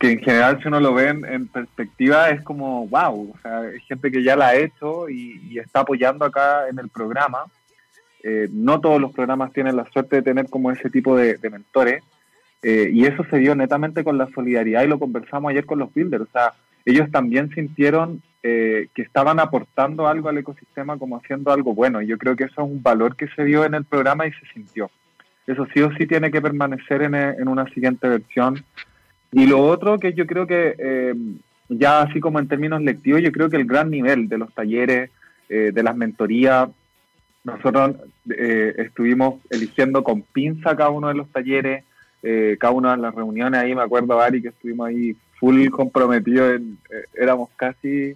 en 0.01 0.19
general 0.19 0.61
si 0.61 0.67
uno 0.67 0.81
lo 0.81 0.95
ve 0.95 1.09
en, 1.09 1.47
perspectiva 1.47 2.31
es 2.31 2.43
como, 2.43 2.89
wow, 2.89 3.33
o 3.33 3.39
sea, 3.41 3.69
es 3.69 3.85
gente 3.85 4.11
que 4.11 4.25
ya 4.25 4.35
la 4.35 4.49
ha 4.49 4.57
hecho 4.57 5.09
y, 5.09 5.59
está 5.59 5.81
apoyando 5.81 6.25
acá 6.25 6.69
en 6.69 6.81
el 6.81 6.89
programa. 6.89 7.45
Eh, 8.23 8.49
no 8.53 8.81
todos 8.81 9.01
los 9.01 9.13
programas 9.13 9.53
tienen 9.53 9.77
la 9.77 9.87
suerte 9.91 10.17
de 10.17 10.23
tener 10.23 10.49
como 10.49 10.71
ese 10.71 10.91
tipo 10.91 11.17
de, 11.17 11.39
mentores. 11.51 12.03
Eh, 12.63 12.91
y 12.93 13.05
eso 13.07 13.25
se 13.31 13.39
dio 13.39 13.55
netamente 13.55 14.05
con 14.05 14.19
la 14.19 14.29
solidaridad 14.29 14.85
y 14.85 14.89
lo 14.89 14.99
conversamos 14.99 15.51
ayer 15.51 15.65
con 15.65 15.79
los 15.79 15.93
builders. 15.95 16.25
O 16.25 16.33
sea, 16.33 16.53
ellos 16.85 17.11
también 17.11 17.51
sintieron 17.51 18.23
eh, 18.43 18.89
que 18.95 19.03
estaban 19.03 19.41
aportando 19.41 20.07
algo 20.07 20.29
al 20.29 20.39
ecosistema 20.39 20.99
como 20.99 21.17
haciendo 21.17 21.53
algo 21.53 21.75
bueno. 21.75 22.03
Y 22.03 22.07
yo 22.07 22.19
creo 22.19 22.37
que 22.37 22.45
eso 22.45 22.63
es 22.63 22.71
un 22.71 22.83
valor 22.83 23.17
que 23.17 23.29
se 23.29 23.45
dio 23.45 23.65
en 23.65 23.75
el 23.75 23.85
programa 23.85 24.27
y 24.27 24.33
se 24.33 24.47
sintió. 24.53 24.91
Eso 25.47 25.67
sí 25.73 25.81
o 25.81 25.91
sí 25.97 26.07
tiene 26.07 26.31
que 26.31 26.43
permanecer 26.43 27.03
en, 27.03 27.15
en 27.15 27.49
una 27.49 27.67
siguiente 27.71 28.09
versión. 28.09 28.63
Y 29.33 29.47
lo 29.47 29.61
otro 29.61 29.99
que 29.99 30.13
yo 30.13 30.27
creo 30.27 30.47
que, 30.47 30.75
eh, 30.79 31.15
ya 31.69 32.03
así 32.03 32.21
como 32.21 32.39
en 32.39 32.49
términos 32.49 32.83
lectivos, 32.83 33.23
yo 33.23 33.31
creo 33.31 33.49
que 33.49 33.57
el 33.57 33.65
gran 33.65 33.91
nivel 33.91 34.29
de 34.29 34.39
los 34.39 34.53
talleres, 34.53 35.11
eh, 35.49 35.71
de 35.73 35.83
las 35.83 35.97
mentorías, 35.97 36.69
nosotros 37.45 37.97
estuvimos 38.27 39.41
eligiendo 39.49 40.05
con 40.05 40.23
pinza 40.23 40.77
cada 40.77 40.91
uno 40.91 41.09
de 41.09 41.15
los 41.15 41.29
talleres, 41.31 41.85
eh, 42.23 42.57
cada 42.61 42.73
una 42.73 42.97
de 42.97 43.03
las 43.03 43.15
reuniones. 43.15 43.61
Ahí, 43.61 43.75
me 43.75 43.83
acuerdo, 43.83 44.21
Ari, 44.21 44.43
que 44.43 44.49
estuvimos 44.49 44.89
ahí 44.89 45.17
full 45.39 45.69
comprometidos, 45.71 46.57
en, 46.57 46.79
eh, 46.91 47.05
éramos 47.15 47.49
casi 47.57 48.15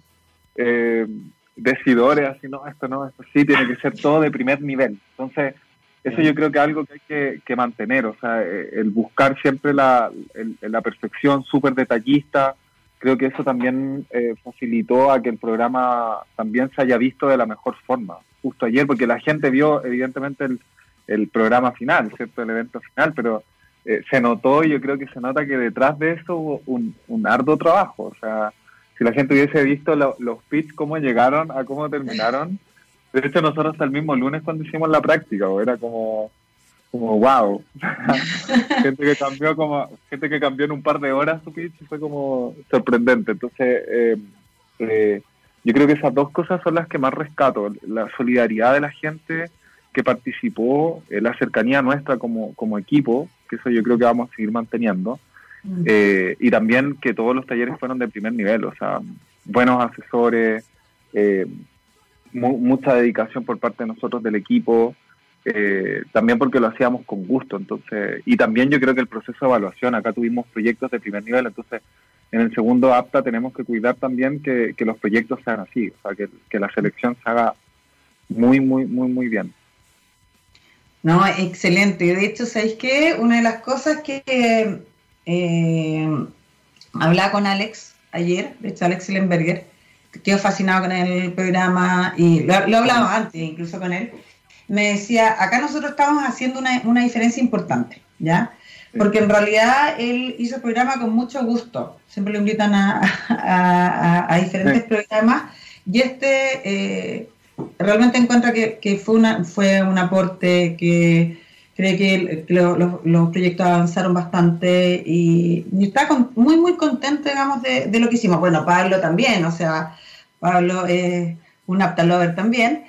eh, 0.55 1.07
decidores, 1.55 2.29
así, 2.29 2.47
no, 2.47 2.67
esto 2.67 2.87
no, 2.87 3.07
esto 3.07 3.23
sí, 3.33 3.45
tiene 3.45 3.67
que 3.67 3.77
ser 3.77 3.99
todo 3.99 4.21
de 4.21 4.29
primer 4.29 4.61
nivel. 4.61 4.99
Entonces, 5.11 5.55
eso 6.03 6.21
yo 6.21 6.35
creo 6.35 6.51
que 6.51 6.59
es 6.59 6.63
algo 6.63 6.85
que 6.85 6.93
hay 6.93 7.39
que, 7.39 7.55
mantener, 7.55 8.05
o 8.05 8.15
sea, 8.21 8.43
eh, 8.43 8.69
el 8.73 8.91
buscar 8.91 9.41
siempre 9.41 9.73
la, 9.73 10.11
la 10.61 10.81
perfección 10.81 11.43
súper 11.43 11.73
detallista, 11.73 12.55
creo 12.99 13.17
que 13.17 13.27
eso 13.27 13.43
también 13.43 14.05
eh, 14.11 14.35
facilitó 14.43 15.11
a 15.11 15.21
que 15.21 15.29
el 15.29 15.37
programa 15.37 16.19
también 16.35 16.69
se 16.75 16.81
haya 16.81 16.97
visto 16.97 17.27
de 17.27 17.37
la 17.37 17.47
mejor 17.47 17.75
forma, 17.87 18.17
justo 18.45 18.67
ayer, 18.67 18.85
porque 18.85 19.07
la 19.07 19.19
gente 19.19 19.49
vio 19.49 19.83
evidentemente 19.83 20.45
el, 20.45 20.59
el 21.07 21.27
programa 21.29 21.71
final, 21.71 22.11
¿cierto? 22.15 22.43
El 22.43 22.51
evento 22.51 22.79
final, 22.79 23.13
pero 23.15 23.43
eh, 23.85 24.03
se 24.07 24.21
notó 24.21 24.63
y 24.63 24.69
yo 24.69 24.79
creo 24.79 24.99
que 24.99 25.07
se 25.07 25.19
nota 25.19 25.47
que 25.47 25.57
detrás 25.57 25.97
de 25.97 26.11
eso 26.11 26.35
hubo 26.35 26.61
un, 26.67 26.95
un 27.07 27.25
arduo 27.25 27.57
trabajo, 27.57 28.03
o 28.03 28.15
sea, 28.19 28.53
si 28.97 29.03
la 29.03 29.13
gente 29.13 29.33
hubiese 29.33 29.63
visto 29.63 29.95
los 29.95 30.43
pitch, 30.47 30.75
cómo 30.75 30.97
llegaron 30.97 31.51
a 31.51 31.65
cómo 31.65 31.89
terminaron, 31.89 32.59
de 33.15 33.25
hecho, 33.25 33.41
nosotros 33.41 33.71
hasta 33.71 33.85
el 33.85 33.91
mismo 33.91 34.13
lunes 34.13 34.43
cuando 34.43 34.65
hicimos 34.65 34.89
la 34.89 34.99
práctica, 34.99 35.47
era 35.61 35.77
como, 35.77 36.29
como 36.91 37.17
wow. 37.17 37.63
gente 38.83 39.03
que 39.03 39.15
cambió 39.15 39.55
como, 39.55 39.89
gente 40.09 40.29
que 40.29 40.39
cambió 40.39 40.65
en 40.65 40.73
un 40.73 40.83
par 40.83 40.99
de 40.99 41.13
horas 41.13 41.41
su 41.43 41.53
pitch 41.53 41.73
fue 41.87 41.97
como 41.97 42.53
sorprendente. 42.69 43.31
Entonces, 43.31 43.83
eh, 43.87 44.17
eh, 44.79 45.21
yo 45.65 45.73
creo 45.73 45.87
que 45.87 45.93
esas 45.93 46.13
dos 46.13 46.31
cosas 46.31 46.61
son 46.63 46.75
las 46.75 46.87
que 46.87 46.97
más 46.97 47.13
rescato, 47.13 47.73
la 47.85 48.07
solidaridad 48.15 48.73
de 48.73 48.79
la 48.79 48.91
gente 48.91 49.49
que 49.91 50.03
participó, 50.03 51.03
eh, 51.09 51.19
la 51.19 51.37
cercanía 51.37 51.81
nuestra 51.81 52.17
como, 52.17 52.53
como 52.53 52.77
equipo, 52.77 53.27
que 53.49 53.57
eso 53.57 53.69
yo 53.69 53.83
creo 53.83 53.97
que 53.97 54.05
vamos 54.05 54.29
a 54.29 54.35
seguir 54.35 54.51
manteniendo, 54.51 55.19
mm. 55.63 55.83
y 56.39 56.49
también 56.49 56.95
que 57.01 57.13
todos 57.13 57.35
los 57.35 57.45
talleres 57.45 57.77
fueron 57.79 57.99
de 57.99 58.07
primer 58.07 58.31
nivel, 58.31 58.63
o 58.63 58.73
sea, 58.75 58.99
buenos 59.45 59.83
asesores, 59.83 60.65
eh, 61.13 61.45
mucha 62.33 62.95
dedicación 62.95 63.45
por 63.45 63.57
parte 63.59 63.83
de 63.83 63.87
nosotros 63.87 64.21
del 64.21 64.35
equipo, 64.35 64.93
eh, 65.45 66.01
también 66.11 66.37
porque 66.37 66.59
lo 66.59 66.67
hacíamos 66.67 67.05
con 67.05 67.25
gusto, 67.25 67.55
entonces, 67.55 68.21
y 68.25 68.35
también 68.35 68.69
yo 68.69 68.79
creo 68.79 68.93
que 68.93 69.01
el 69.01 69.07
proceso 69.07 69.37
de 69.39 69.47
evaluación, 69.47 69.95
acá 69.95 70.11
tuvimos 70.11 70.45
proyectos 70.47 70.91
de 70.91 70.99
primer 70.99 71.23
nivel, 71.23 71.45
entonces 71.45 71.81
en 72.35 72.41
el 72.41 72.53
segundo 72.53 72.93
APTA 72.93 73.23
tenemos 73.23 73.53
que 73.53 73.63
cuidar 73.63 73.95
también 73.95 74.41
que, 74.41 74.75
los 74.79 74.97
proyectos 74.97 75.39
sean 75.45 75.61
así, 75.61 75.87
o 75.87 76.01
sea, 76.01 76.27
que, 76.49 76.59
la 76.59 76.69
selección 76.69 77.15
se 77.23 77.29
haga 77.29 77.53
muy, 78.27 78.59
muy, 78.59 78.85
muy, 78.85 79.07
muy 79.07 79.29
bien. 79.29 79.53
No, 81.01 81.25
excelente. 81.25 82.13
De 82.13 82.25
hecho, 82.25 82.45
¿sabéis 82.45 82.73
qué? 82.73 83.15
Una 83.17 83.37
de 83.37 83.41
las 83.41 83.61
cosas 83.61 84.01
que 84.01 84.81
eh, 85.25 86.25
hablaba 86.93 87.31
con 87.31 87.47
Alex 87.47 87.95
ayer, 88.11 88.53
de 88.59 88.69
hecho 88.69 88.83
Alex 88.83 89.07
Lemberger, 89.07 89.63
quedó 90.21 90.37
fascinado 90.37 90.81
con 90.81 90.91
el 90.91 91.31
programa 91.31 92.15
y 92.17 92.41
lo, 92.41 92.67
lo 92.67 92.77
hablaba 92.79 93.15
antes 93.15 93.41
incluso 93.41 93.79
con 93.79 93.93
él, 93.93 94.11
me 94.67 94.89
decía, 94.89 95.41
acá 95.41 95.61
nosotros 95.61 95.91
estamos 95.91 96.23
haciendo 96.25 96.59
una, 96.59 96.81
una 96.83 97.03
diferencia 97.03 97.41
importante, 97.41 98.01
¿ya? 98.19 98.53
Porque 98.97 99.19
en 99.19 99.29
realidad 99.29 99.95
él 99.99 100.35
hizo 100.39 100.55
el 100.55 100.61
programa 100.61 100.99
con 100.99 101.13
mucho 101.13 101.43
gusto, 101.43 101.97
siempre 102.07 102.33
lo 102.33 102.39
invitan 102.39 102.73
a, 102.73 104.25
a, 104.29 104.39
diferentes 104.39 104.83
programas. 104.83 105.43
Y 105.91 106.01
este 106.01 106.61
eh, 106.63 107.29
realmente 107.77 108.17
encuentra 108.17 108.53
que, 108.53 108.79
que, 108.79 108.97
fue, 108.97 109.15
una, 109.15 109.43
fue 109.43 109.83
un 109.83 109.97
aporte 109.97 110.75
que 110.77 111.41
cree 111.75 111.97
que, 111.97 112.45
los 112.47 113.29
proyectos 113.31 113.65
avanzaron 113.65 114.13
bastante 114.13 115.03
y, 115.05 115.65
está 115.81 116.07
muy, 116.35 116.57
muy 116.57 116.75
contento, 116.77 117.29
digamos, 117.29 117.61
de, 117.61 117.87
de, 117.87 117.99
lo 117.99 118.09
que 118.09 118.15
hicimos. 118.15 118.39
Bueno, 118.39 118.65
Pablo 118.65 119.01
también, 119.01 119.43
o 119.45 119.51
sea, 119.51 119.97
Pablo 120.39 120.85
es 120.85 121.35
un 121.67 121.81
aptalover 121.81 122.35
también. 122.35 122.85